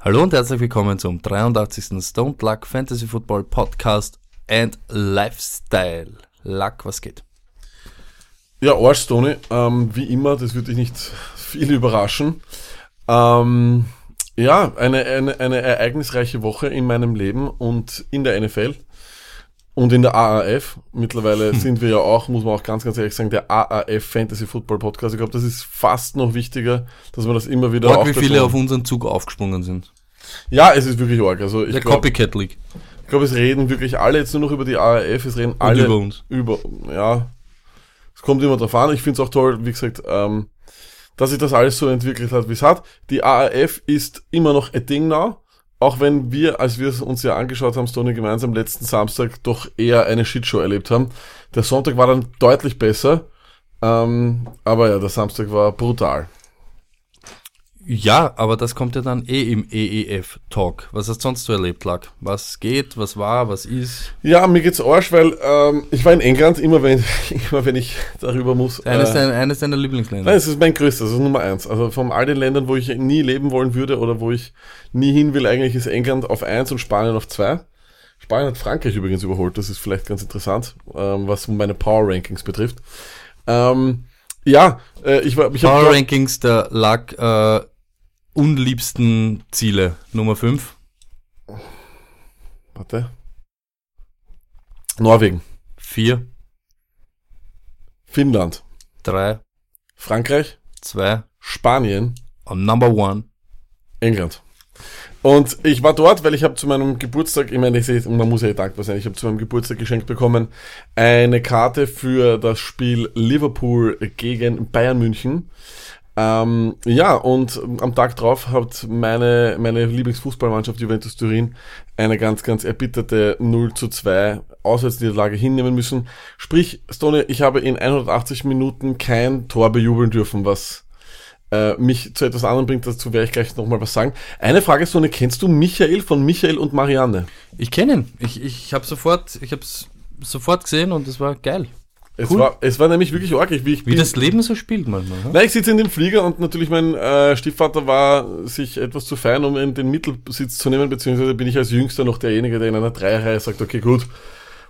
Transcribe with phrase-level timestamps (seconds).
[0.00, 2.00] Hallo und herzlich willkommen zum 83.
[2.04, 6.12] Stone Luck Fantasy Football Podcast and Lifestyle.
[6.44, 7.24] Luck, was geht?
[8.60, 12.40] Ja, Arsch, Tony, ähm, wie immer, das würde dich nicht viel überraschen.
[13.08, 13.86] Ähm,
[14.36, 18.76] ja, eine, eine, eine ereignisreiche Woche in meinem Leben und in der NFL
[19.78, 20.80] und in der AAF.
[20.92, 21.60] Mittlerweile hm.
[21.60, 24.80] sind wir ja auch, muss man auch ganz, ganz ehrlich sagen, der AAF Fantasy Football
[24.80, 25.14] Podcast.
[25.14, 28.42] Ich glaube, das ist fast noch wichtiger, dass man das immer wieder Org, wie viele
[28.42, 29.92] auf unseren Zug aufgesprungen sind.
[30.50, 31.40] Ja, es ist wirklich arg.
[31.40, 32.58] Also ich der glaub, Copycat League.
[33.02, 35.82] Ich glaube, es reden wirklich alle jetzt nur noch über die AAF, es reden alle
[35.82, 36.24] und über uns.
[36.28, 36.58] Über,
[36.92, 37.30] ja,
[38.16, 38.92] es kommt immer drauf an.
[38.92, 40.48] Ich finde es auch toll, wie gesagt, ähm,
[41.16, 42.82] dass sich das alles so entwickelt hat, wie es hat.
[43.10, 45.36] Die AAF ist immer noch a Ding now.
[45.80, 49.68] Auch wenn wir, als wir es uns ja angeschaut haben, Stony gemeinsam letzten Samstag doch
[49.76, 51.10] eher eine Shitshow erlebt haben.
[51.54, 53.26] Der Sonntag war dann deutlich besser.
[53.80, 56.28] Ähm, aber ja, der Samstag war brutal.
[57.90, 60.90] Ja, aber das kommt ja dann eh im EEF-Talk.
[60.92, 62.08] Was hast du sonst so erlebt, Lack?
[62.20, 64.12] Was geht, was war, was ist?
[64.22, 67.02] Ja, mir geht's Arsch, weil ähm, ich war in England, immer wenn,
[67.50, 68.84] immer wenn ich darüber muss.
[68.84, 70.26] Eines, äh, deiner, eines deiner Lieblingsländer?
[70.26, 71.66] Nein, es ist mein größtes, das ist Nummer eins.
[71.66, 74.52] Also von all den Ländern, wo ich nie leben wollen würde oder wo ich
[74.92, 77.60] nie hin will, eigentlich ist England auf eins und Spanien auf zwei.
[78.18, 82.42] Spanien hat Frankreich übrigens überholt, das ist vielleicht ganz interessant, ähm, was meine Power Rankings
[82.42, 82.76] betrifft.
[83.46, 84.04] Ähm,
[84.44, 85.54] ja, äh, ich war.
[85.54, 87.64] Ich Power Rankings, der lag äh,
[88.38, 89.96] unliebsten Ziele.
[90.12, 90.76] Nummer 5.
[92.72, 93.10] Warte.
[95.00, 95.40] Norwegen.
[95.76, 96.24] 4.
[98.04, 98.62] Finnland.
[99.02, 99.40] 3.
[99.96, 100.58] Frankreich.
[100.82, 101.24] 2.
[101.40, 102.14] Spanien.
[102.44, 103.24] Und Number 1.
[103.98, 104.40] England.
[105.22, 108.52] Und ich war dort, weil ich habe zu meinem Geburtstag, ich meine, man muss ja
[108.52, 110.46] dankbar sein, ich habe zu meinem Geburtstag geschenkt bekommen
[110.94, 115.50] eine Karte für das Spiel Liverpool gegen Bayern München.
[116.20, 121.54] Ähm, ja, und am Tag drauf hat meine, meine Lieblingsfußballmannschaft Juventus Turin
[121.96, 126.08] eine ganz, ganz erbitterte 0 zu 2 Auswärtsniederlage hinnehmen müssen.
[126.36, 130.86] Sprich, Stone, ich habe in 180 Minuten kein Tor bejubeln dürfen, was
[131.52, 132.84] äh, mich zu etwas anderem bringt.
[132.84, 134.12] Dazu werde ich gleich nochmal was sagen.
[134.40, 137.28] Eine Frage, Stone, kennst du Michael von Michael und Marianne?
[137.58, 138.12] Ich kenne ihn.
[138.18, 139.62] Ich, ich habe sofort, ich habe
[140.20, 141.68] sofort gesehen und es war geil.
[142.20, 142.40] Es, cool.
[142.40, 143.50] war, es war nämlich wirklich arg.
[143.50, 145.18] Wie, ich wie das Leben so spielt manchmal.
[145.32, 149.14] Nein, ich sitze in dem Flieger und natürlich mein äh, Stiefvater war sich etwas zu
[149.14, 152.70] fein, um in den Mittelsitz zu nehmen, beziehungsweise bin ich als Jüngster noch derjenige, der
[152.70, 154.08] in einer Dreierreihe sagt, okay, gut,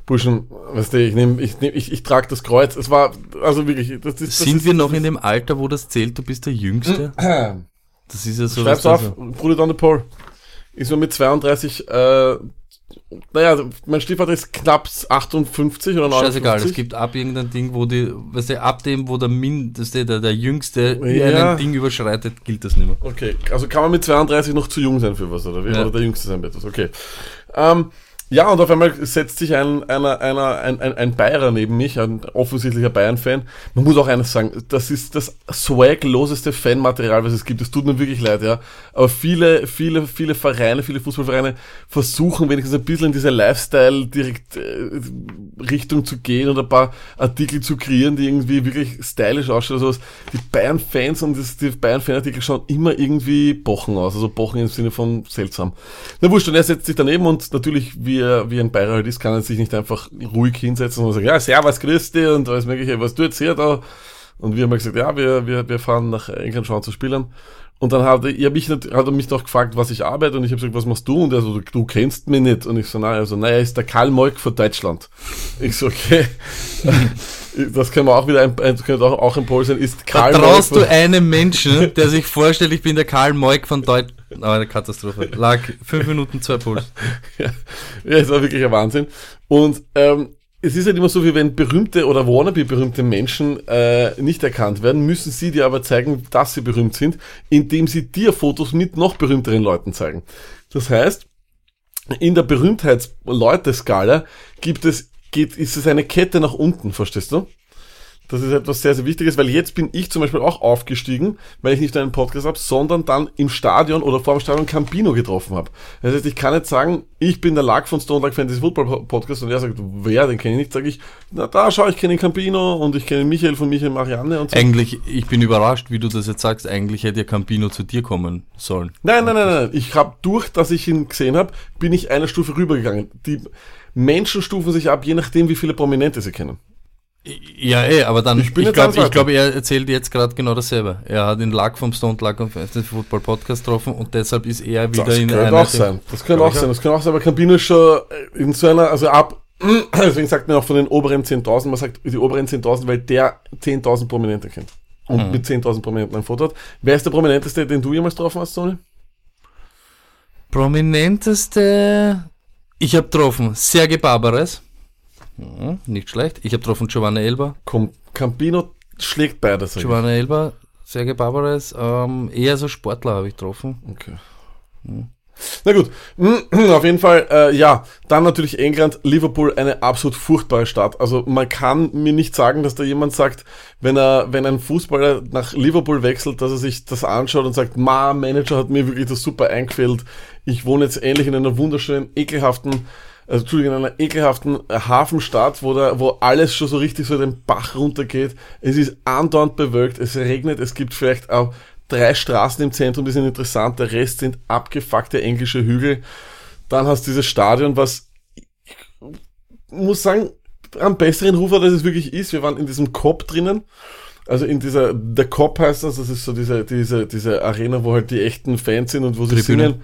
[0.04, 2.76] Burschen, weißt du, ich nehme, ich, nehm, ich, ich trage das Kreuz.
[2.76, 5.68] Es war, also wirklich, das, das, das Sind ist, wir noch in dem Alter, wo
[5.68, 7.12] das zählt, du bist der Jüngste?
[8.10, 8.62] Das ist ja so.
[8.62, 9.10] Schreib's auf, so.
[9.32, 10.02] put it on the poll.
[10.72, 12.36] Ist man mit 32 äh,
[13.32, 16.20] naja, mein Stiefvater ist knapp 58 oder 59.
[16.20, 20.06] Scheißegal, es gibt ab irgendein Ding, wo die, weißt du, ab dem, wo der Mindeste,
[20.06, 21.52] der, der Jüngste ja.
[21.52, 22.96] ein Ding überschreitet, gilt das nicht mehr.
[23.00, 25.70] Okay, also kann man mit 32 noch zu jung sein für was, oder wie?
[25.70, 25.82] Ja.
[25.82, 26.88] Oder der Jüngste sein wird das, okay.
[27.54, 27.90] Ähm,
[28.30, 31.98] ja, und auf einmal setzt sich ein, einer, einer, ein, ein, ein Bayer neben mich,
[31.98, 33.48] ein offensichtlicher Bayern-Fan.
[33.74, 37.62] Man muss auch eines sagen, das ist das swagloseste Fanmaterial, was es gibt.
[37.62, 38.60] Es tut mir wirklich leid, ja.
[38.92, 41.54] Aber viele, viele, viele Vereine, viele Fußballvereine
[41.88, 47.78] versuchen wenigstens ein bisschen in diese Lifestyle-Richtung äh, zu gehen und ein paar Artikel zu
[47.78, 49.82] kreieren, die irgendwie wirklich stylisch ausschauen.
[49.82, 49.98] Also
[50.34, 54.14] die Bayern-Fans und das, die Bayern-Fanartikel schauen immer irgendwie bochen aus.
[54.14, 55.72] Also bochen im Sinne von seltsam.
[56.20, 59.20] Na wurscht, und er setzt sich daneben und natürlich, wie wie, wie ein halt ist,
[59.20, 63.00] kann er sich nicht einfach ruhig hinsetzen und sagen, ja, servus, dich und alles mögliche,
[63.00, 63.80] was jetzt hier da?
[64.38, 67.26] Und wir haben gesagt, ja, wir, wir, wir fahren nach England schauen zu spielen.
[67.80, 70.50] Und dann hat er, mich, hat er mich noch gefragt, was ich arbeite und ich
[70.50, 71.22] habe gesagt, was machst du?
[71.22, 72.66] Und er so, du kennst mich nicht.
[72.66, 75.08] Und ich so, nein, also, er ist der Karl Moik von Deutschland.
[75.60, 76.26] Ich so, okay.
[77.72, 80.74] das können wir auch wieder, ein, könnte auch, auch ein Pol sein, ist Karl Vertraust
[80.74, 84.14] du einem Menschen, der sich vorstellt, ich bin der Karl Moik von Deutschland?
[84.36, 85.30] Aber eine Katastrophe.
[85.36, 86.84] Lag fünf Minuten zwei Puls.
[87.38, 87.46] ja,
[88.04, 89.06] ja, es war wirklich ein Wahnsinn.
[89.46, 94.20] Und ähm, es ist halt immer so, wie wenn berühmte oder wannabe berühmte Menschen äh,
[94.20, 97.18] nicht erkannt werden, müssen sie dir aber zeigen, dass sie berühmt sind,
[97.48, 100.22] indem sie dir Fotos mit noch berühmteren Leuten zeigen.
[100.70, 101.26] Das heißt,
[102.20, 104.24] in der Berühmtheits-Leute-Skala
[104.60, 107.46] gibt es, geht, ist es eine Kette nach unten, verstehst du?
[108.28, 111.72] Das ist etwas sehr, sehr Wichtiges, weil jetzt bin ich zum Beispiel auch aufgestiegen, weil
[111.72, 115.56] ich nicht einen Podcast habe, sondern dann im Stadion oder vor dem Stadion Campino getroffen
[115.56, 115.70] habe.
[116.02, 119.06] Das heißt, ich kann nicht sagen, ich bin der Lack von Stone Luck Fantasy Football
[119.06, 121.96] Podcast und er sagt, wer, den kenne ich nicht, sage ich, na da schau, ich
[121.96, 124.56] kenne den Campino und ich kenne Michael von Michael Marianne und so.
[124.56, 128.02] Eigentlich, ich bin überrascht, wie du das jetzt sagst, eigentlich hätte ja Campino zu dir
[128.02, 128.92] kommen sollen.
[129.02, 132.28] Nein, nein, nein, nein, ich habe durch, dass ich ihn gesehen habe, bin ich eine
[132.28, 133.10] Stufe rübergegangen.
[133.24, 133.40] Die
[133.94, 136.58] Menschen stufen sich ab, je nachdem, wie viele Prominente sie kennen.
[137.58, 140.98] Ja, eh, aber dann, Ich ich, glaube, glaub, er erzählt jetzt gerade genau dasselbe.
[141.04, 144.60] Er hat den Lack vom Stone Luck und Fantasy Football Podcast getroffen und deshalb ist
[144.60, 145.56] er wieder Das in könnte einer.
[145.58, 146.00] auch sein.
[146.10, 146.68] Das könnte auch sein.
[146.68, 148.00] Das könnte auch sein, aber Campino ist schon
[148.34, 149.42] äh, in so einer, also ab,
[149.98, 153.40] deswegen sagt man auch von den oberen 10.000, man sagt die oberen 10.000, weil der
[153.62, 154.70] 10.000 Prominente kennt.
[155.06, 155.30] Und Mhm.
[155.32, 156.54] mit 10.000 Prominenten ein Foto hat.
[156.82, 158.76] Wer ist der prominenteste, den du jemals getroffen hast, Tony?
[160.50, 162.24] Prominenteste.
[162.78, 164.62] Ich habe getroffen Sergei Barbares.
[165.38, 166.40] Mhm, nicht schlecht.
[166.42, 167.54] Ich habe getroffen Giovanni Elba.
[167.64, 169.82] Komm, Campino schlägt beide, sag ich.
[169.82, 170.52] Giovanni Elba,
[170.84, 171.74] Sergei Barbares.
[171.78, 173.82] Ähm, eher so Sportler habe ich getroffen.
[173.90, 174.16] Okay.
[175.64, 175.90] Na gut,
[176.70, 181.00] auf jeden Fall, äh, ja, dann natürlich England, Liverpool, eine absolut furchtbare Stadt.
[181.00, 183.44] Also man kann mir nicht sagen, dass da jemand sagt,
[183.80, 187.76] wenn er, wenn ein Fußballer nach Liverpool wechselt, dass er sich das anschaut und sagt,
[187.76, 190.04] ma, Manager hat mir wirklich das super eingefällt.
[190.44, 192.86] Ich wohne jetzt ähnlich in einer wunderschönen, ekelhaften,
[193.28, 197.44] also Entschuldigung, in einer ekelhaften Hafenstadt, wo da, wo alles schon so richtig so den
[197.44, 198.34] Bach runtergeht.
[198.62, 201.52] Es ist andauernd bewölkt, es regnet, es gibt vielleicht auch
[201.88, 206.02] drei Straßen im Zentrum, die sind interessant, der Rest sind abgefuckte englische Hügel.
[206.70, 208.08] Dann hast du dieses Stadion, was
[208.64, 208.76] ich
[209.70, 210.30] muss sagen,
[210.80, 212.32] am besseren Ruf hat, als es wirklich ist.
[212.32, 213.64] Wir waren in diesem Cop drinnen.
[214.26, 217.92] Also in dieser, der Cop heißt das, das ist so diese, diese, diese Arena, wo
[217.92, 219.64] halt die echten Fans sind und wo sie Tribüne.
[219.64, 219.82] singen.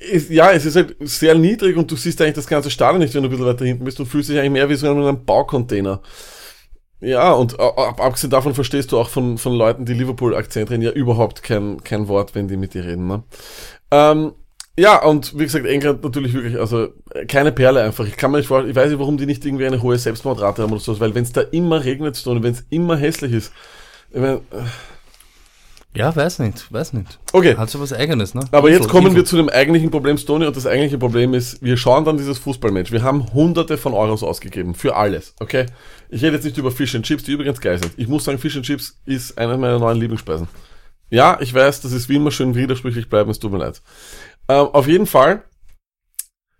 [0.00, 3.14] Ist, ja, es ist halt sehr niedrig und du siehst eigentlich das ganze Stadion nicht,
[3.14, 3.98] wenn du ein bisschen weiter hinten bist.
[3.98, 6.00] Du fühlst dich eigentlich mehr wie so in einem Baucontainer.
[7.00, 10.90] Ja, und ab, abgesehen davon verstehst du auch von, von Leuten, die Liverpool-Akzent reden, ja
[10.90, 13.06] überhaupt kein, kein Wort, wenn die mit dir reden.
[13.06, 13.22] Ne?
[13.90, 14.32] Ähm,
[14.78, 18.06] ja, und wie gesagt, England natürlich wirklich, also äh, keine Perle einfach.
[18.06, 20.62] Ich kann mir nicht vorstellen, ich weiß nicht, warum die nicht irgendwie eine hohe Selbstmordrate
[20.62, 23.52] haben oder so, weil wenn es da immer regnet und wenn es immer hässlich ist.
[24.10, 24.40] Ich mein, äh,
[25.92, 27.18] Ja, weiß nicht, weiß nicht.
[27.32, 28.42] okay, Hat so was Eigenes, ne?
[28.52, 29.16] aber jetzt kommen Info.
[29.16, 32.38] wir zu dem eigentlichen Problem, Stoney, und das eigentliche Problem ist, wir schauen dann dieses
[32.38, 32.92] Fußballmatch.
[32.92, 35.66] Wir haben hunderte von Euros ausgegeben für alles, okay?
[36.08, 37.92] Ich rede jetzt nicht über Fish and Chips, die übrigens geil sind.
[37.96, 40.46] Ich muss sagen, Fish and Chips ist eine meiner neuen Lieblingsspeisen.
[41.08, 43.82] Ja, ich weiß, das ist wie immer schön widersprüchlich bleiben, es tut mir leid.
[44.48, 45.42] Ähm, auf jeden Fall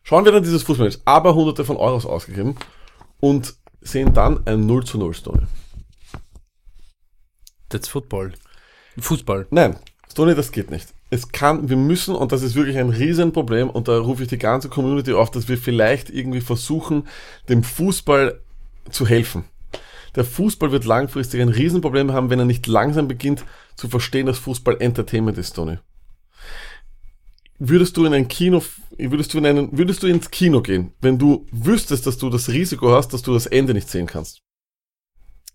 [0.03, 2.57] schauen wir dann dieses Fußballmatch, aber hunderte von Euros ausgegeben
[3.21, 5.43] und sehen dann ein 0 zu 0 Story.
[7.69, 8.33] That's Football.
[9.01, 9.47] Fußball.
[9.51, 9.77] Nein,
[10.11, 10.89] Stoney, das geht nicht.
[11.11, 14.39] Es kann, wir müssen, und das ist wirklich ein Riesenproblem, und da rufe ich die
[14.39, 17.09] ganze Community auf, dass wir vielleicht irgendwie versuchen,
[17.49, 18.41] dem Fußball
[18.91, 19.45] zu helfen.
[20.17, 23.45] Der Fußball wird langfristig ein Riesenproblem haben, wenn er nicht langsam beginnt
[23.77, 25.79] zu verstehen, dass Fußball Entertainment ist, Tony.
[27.59, 28.63] Würdest du in ein Kino,
[28.97, 32.49] würdest du in einen, würdest du ins Kino gehen, wenn du wüsstest, dass du das
[32.49, 34.41] Risiko hast, dass du das Ende nicht sehen kannst?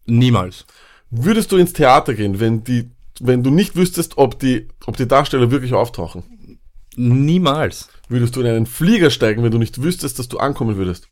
[0.06, 0.66] Niemals.
[1.10, 5.08] Würdest du ins Theater gehen, wenn die, wenn du nicht wüsstest, ob die, ob die
[5.08, 6.60] Darsteller wirklich auftauchen?
[6.96, 7.90] Niemals.
[8.08, 11.10] Würdest du in einen Flieger steigen, wenn du nicht wüsstest, dass du ankommen würdest?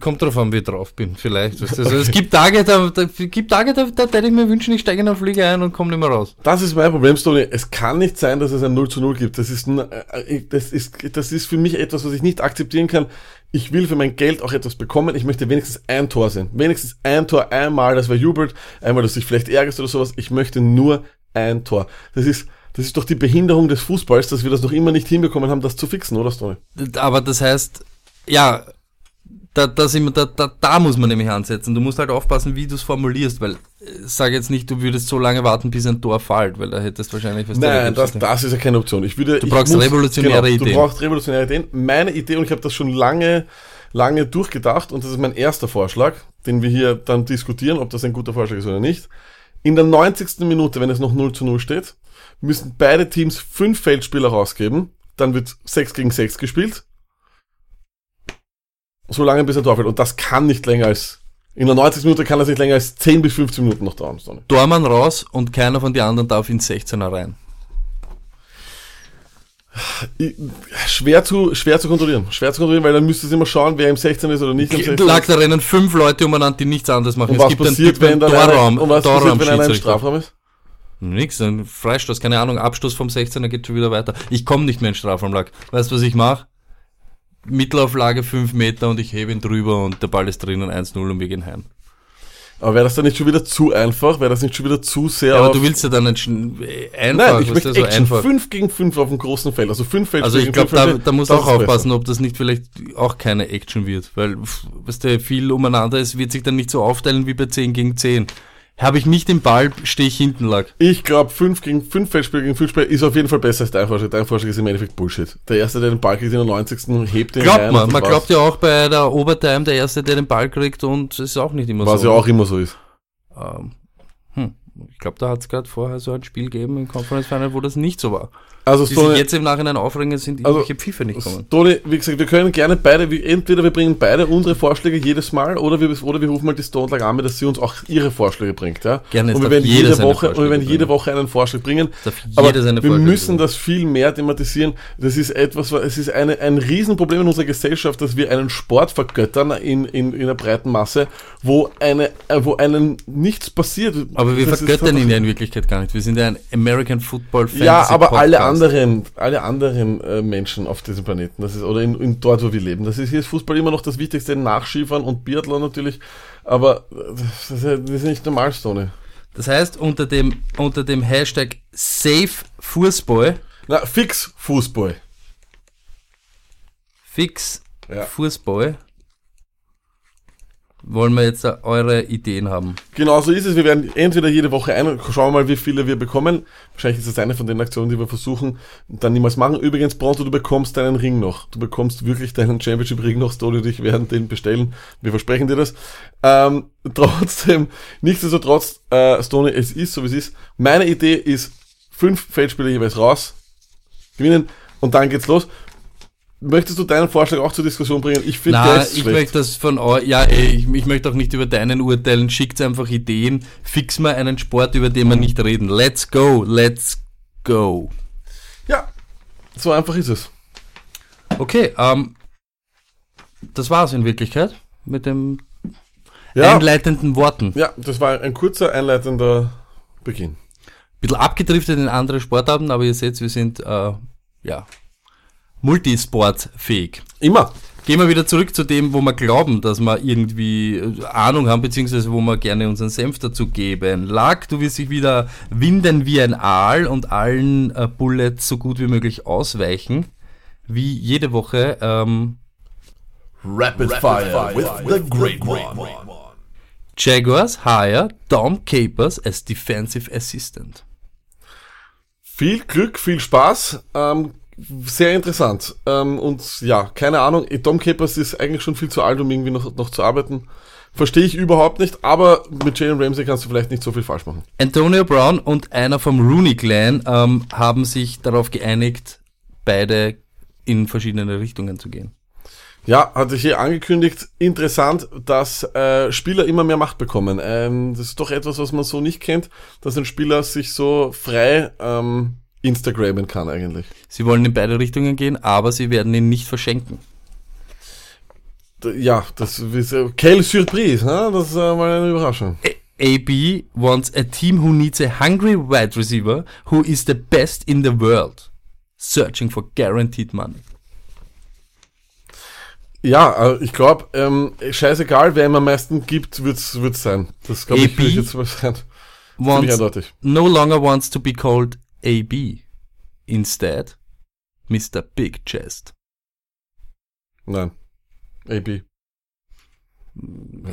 [0.00, 1.60] Kommt drauf an, wie ich drauf bin, vielleicht.
[1.60, 1.82] weißt du.
[1.82, 4.82] Also es gibt Tage, da, da gibt Tage, da, da hätte ich mir wünschen, ich
[4.82, 6.36] steige in einen Flieger ein und komme nicht mehr raus.
[6.44, 7.48] Das ist mein Problem, Stoney.
[7.50, 9.36] Es kann nicht sein, dass es ein 0 zu 0 gibt.
[9.36, 13.06] Das ist, äh, das ist, das ist für mich etwas, was ich nicht akzeptieren kann.
[13.50, 15.16] Ich will für mein Geld auch etwas bekommen.
[15.16, 16.50] Ich möchte wenigstens ein Tor sehen.
[16.52, 20.12] Wenigstens ein Tor, einmal, das wer jubelt, einmal, dass dich vielleicht ärgerst oder sowas.
[20.14, 21.02] Ich möchte nur
[21.34, 21.88] ein Tor.
[22.14, 25.08] Das ist, das ist doch die Behinderung des Fußballs, dass wir das noch immer nicht
[25.08, 26.56] hinbekommen haben, das zu fixen, oder Stoney?
[26.96, 27.84] Aber das heißt,
[28.28, 28.64] ja,
[29.54, 31.76] da, da, sind wir, da, da, da muss man nämlich ansetzen.
[31.76, 33.56] Du musst halt aufpassen, wie du es formulierst, weil äh,
[34.04, 37.12] sag jetzt nicht, du würdest so lange warten, bis ein Tor fällt, weil da hättest
[37.12, 39.04] wahrscheinlich was Nein, das, das ist ja keine Option.
[39.04, 40.72] Ich würde, Du brauchst revolutionäre genau, Ideen.
[40.72, 41.68] Du brauchst revolutionäre Ideen.
[41.70, 43.46] Meine Idee, und ich habe das schon lange,
[43.92, 46.14] lange durchgedacht, und das ist mein erster Vorschlag,
[46.46, 49.08] den wir hier dann diskutieren, ob das ein guter Vorschlag ist oder nicht.
[49.62, 50.40] In der 90.
[50.40, 51.94] Minute, wenn es noch 0 zu 0 steht,
[52.40, 54.90] müssen beide Teams fünf Feldspieler rausgeben.
[55.16, 56.82] Dann wird 6 gegen 6 gespielt.
[59.08, 59.86] So lange bis ein Tor fällt.
[59.86, 61.20] Und das kann nicht länger als,
[61.54, 62.04] in der 90.
[62.04, 64.18] Minute kann das nicht länger als 10 bis 15 Minuten noch dauern.
[64.18, 64.40] Sonny.
[64.48, 67.36] Dormann raus und keiner von den anderen darf ins 16er rein.
[70.86, 72.26] Schwer zu, schwer zu kontrollieren.
[72.30, 74.72] Schwer zu kontrollieren, weil dann müsstest du immer schauen, wer im 16 ist oder nicht
[74.72, 77.32] im 16 Lag da rennen fünf Leute umeinander, die nichts anderes machen.
[77.32, 79.74] Und was passiert, wenn dann Torraum, und was passiert, wenn einer im.
[79.74, 80.32] Strafraum ist?
[81.00, 84.14] Nix, ein Freistoß, keine Ahnung, Abstoß vom 16er geht schon wieder weiter.
[84.30, 85.50] Ich komme nicht mehr in den Strafraum lag.
[85.72, 86.46] Weißt du, was ich mache?
[87.46, 91.20] Mittelauflage 5 Meter und ich hebe ihn drüber und der Ball ist drinnen 1-0 und
[91.20, 91.64] wir gehen heim.
[92.60, 94.20] Aber wäre das dann nicht schon wieder zu einfach?
[94.20, 97.32] Wäre das nicht schon wieder zu sehr Ja, aber du willst ja dann nicht einfach,
[97.32, 98.02] Nein, ich möchte so Action.
[98.02, 98.22] einfach.
[98.22, 99.68] 5 gegen 5 auf dem großen Feld.
[99.68, 101.56] Also 5 Feld Also ich glaube, da, da musst du auch ist besser.
[101.60, 102.64] aufpassen, ob das nicht vielleicht
[102.96, 104.12] auch keine Action wird.
[104.14, 107.46] Weil, pff, weißt du, viel umeinander ist, wird sich dann nicht so aufteilen wie bei
[107.46, 108.28] 10 gegen 10.
[108.76, 110.66] Habe ich nicht den Ball, stehe ich hinten lag.
[110.78, 113.70] Ich glaube, 5 gegen 5 Feldspieler gegen 5 Spieler ist auf jeden Fall besser als
[113.70, 114.10] dein Vorschlag.
[114.10, 115.38] Dein Vorschlag ist im Endeffekt Bullshit.
[115.48, 117.12] Der Erste, der den Ball kriegt in der 90.
[117.12, 117.90] hebt den Glaubt rein man.
[117.90, 121.14] Man das glaubt ja auch bei der Overtime, der Erste, der den Ball kriegt und
[121.14, 122.08] es ist auch nicht immer Was so.
[122.08, 122.76] ja auch immer so ist.
[123.36, 123.72] Ähm,
[124.32, 124.54] hm.
[124.90, 127.60] Ich glaube, da hat es gerade vorher so ein Spiel gegeben im Conference Final, wo
[127.60, 128.30] das nicht so war.
[128.66, 131.44] Also Die sich Stone, jetzt im Nachhinein aufregen, sind Also, irgendwelche Pfiffe nicht kommen.
[131.46, 135.32] Stone, wie gesagt, wir können gerne beide, wie, entweder wir bringen beide unsere Vorschläge jedes
[135.32, 137.74] Mal oder wir, oder wir rufen mal die Stone Lag an, dass sie uns auch
[137.88, 138.82] ihre Vorschläge bringt.
[138.84, 139.02] Ja?
[139.10, 140.88] Gerne, und wir werden jede Woche, und wir werden jede.
[140.88, 141.88] Woche einen Vorschlag bringen.
[142.36, 143.38] Aber wir Vorschläge müssen bringen.
[143.38, 144.74] das viel mehr thematisieren.
[144.98, 148.90] Das ist etwas, es ist eine, ein Riesenproblem in unserer Gesellschaft, dass wir einen Sport
[148.90, 151.06] vergöttern in, in, in der breiten Masse,
[151.42, 153.94] wo eine, äh, wo einem nichts passiert.
[154.14, 155.94] Aber wir Das vergöttern ihn ja in Wirklichkeit gar nicht.
[155.94, 158.53] Wir sind ja ein American Football Fantasy Ja, aber alle Podcast.
[158.62, 162.52] Anderen, alle anderen äh, Menschen auf diesem Planeten, das ist, oder in, in dort, wo
[162.52, 165.60] wir leben, das ist hier ist Fußball immer noch das Wichtigste, nach Skifahren und Biathlon
[165.60, 166.00] natürlich,
[166.44, 168.92] aber äh, das ist, das ist nicht normal, Stone.
[169.34, 174.94] Das heißt, unter dem, unter dem Hashtag Safe Fußball, Na, fix Fußball.
[177.04, 178.04] fix Ja.
[178.06, 178.78] Fußball,
[180.86, 182.74] wollen wir jetzt da eure Ideen haben.
[182.94, 183.56] Genau so ist es.
[183.56, 186.46] Wir werden entweder jede Woche ein, schauen mal, wie viele wir bekommen.
[186.72, 189.58] Wahrscheinlich ist das eine von den Aktionen, die wir versuchen, dann niemals machen.
[189.58, 191.48] Übrigens, Bronto, du bekommst deinen Ring noch.
[191.48, 194.74] Du bekommst wirklich deinen Championship-Ring noch, Stone und ich werden den bestellen.
[195.00, 195.74] Wir versprechen dir das.
[196.22, 197.68] Ähm, trotzdem,
[198.02, 200.36] nichtsdestotrotz, äh, Stone, es ist so wie es ist.
[200.58, 201.52] Meine Idee ist,
[201.90, 203.34] fünf Feldspieler jeweils raus,
[204.18, 204.48] gewinnen
[204.80, 205.48] und dann geht's los.
[206.40, 208.22] Möchtest du deinen Vorschlag auch zur Diskussion bringen?
[208.26, 209.16] Ich finde, ist ich schlecht.
[209.16, 212.28] möchte das von euch, ja, ich, ich möchte auch nicht über deinen urteilen.
[212.28, 213.44] Schickt einfach Ideen.
[213.62, 215.68] Fix mal einen Sport, über den wir nicht reden.
[215.68, 217.02] Let's go, let's
[217.44, 217.90] go.
[218.68, 218.88] Ja,
[219.56, 220.30] so einfach ist es.
[221.38, 222.14] Okay, ähm,
[223.54, 225.40] das war's in Wirklichkeit mit den
[226.34, 226.54] Ja.
[226.56, 227.52] einleitenden Worten.
[227.54, 229.50] Ja, das war ein kurzer einleitender
[230.02, 230.36] Beginn.
[231.00, 233.92] Bisschen abgedriftet in andere Sportarten, aber ihr seht, wir sind, äh,
[234.42, 234.66] ja,
[235.64, 237.02] multisportfähig.
[237.20, 237.52] Immer.
[237.86, 241.60] Gehen wir wieder zurück zu dem, wo wir glauben, dass wir irgendwie äh, Ahnung haben,
[241.60, 244.06] beziehungsweise wo wir gerne unseren Senf dazu geben.
[244.06, 248.78] Lack, du wirst dich wieder winden wie ein Aal und allen äh, Bullets so gut
[248.78, 250.06] wie möglich ausweichen.
[250.66, 251.76] Wie jede Woche.
[251.82, 252.38] Ähm,
[253.44, 255.88] Rapid, Fire, with, the Great One.
[256.96, 260.84] Jaguars hire Dom Capers as Defensive Assistant.
[262.22, 263.84] Viel Glück, viel Spaß.
[263.94, 265.76] Ähm, sehr interessant.
[265.86, 269.50] Ähm, und ja, keine Ahnung, Tom Capers ist eigentlich schon viel zu alt, um irgendwie
[269.50, 270.48] noch, noch zu arbeiten.
[270.92, 274.26] Verstehe ich überhaupt nicht, aber mit Jalen Ramsey kannst du vielleicht nicht so viel falsch
[274.26, 274.44] machen.
[274.58, 279.20] Antonio Brown und einer vom Rooney Clan ähm, haben sich darauf geeinigt,
[279.64, 280.16] beide
[280.64, 282.12] in verschiedene Richtungen zu gehen.
[282.86, 284.28] Ja, hatte ich hier angekündigt.
[284.38, 287.40] Interessant, dass äh, Spieler immer mehr Macht bekommen.
[287.42, 289.48] Ähm, das ist doch etwas, was man so nicht kennt,
[289.80, 293.86] dass ein Spieler sich so frei ähm, Instagrammen kann eigentlich.
[294.08, 296.98] Sie wollen in beide Richtungen gehen, aber sie werden ihn nicht verschenken.
[298.96, 301.30] Ja, das ist äh, quelle Surprise, ne?
[301.32, 302.58] das ist äh, mal eine Überraschung.
[303.00, 307.82] AB wants a team who needs a hungry wide receiver who is the best in
[307.82, 308.50] the world,
[308.96, 310.60] searching for guaranteed money.
[313.02, 317.28] Ja, äh, ich glaube, ähm, scheißegal, wer ihm am meisten gibt, wird's wird's sein.
[317.46, 318.74] Das glaube ich, ich jetzt mal sein.
[319.36, 319.78] Wants,
[320.20, 322.60] no longer wants to be called AB.
[323.26, 323.96] Instead,
[324.68, 325.02] Mr.
[325.02, 325.92] Big Chest.
[327.46, 327.70] Nein.
[328.48, 328.82] AB.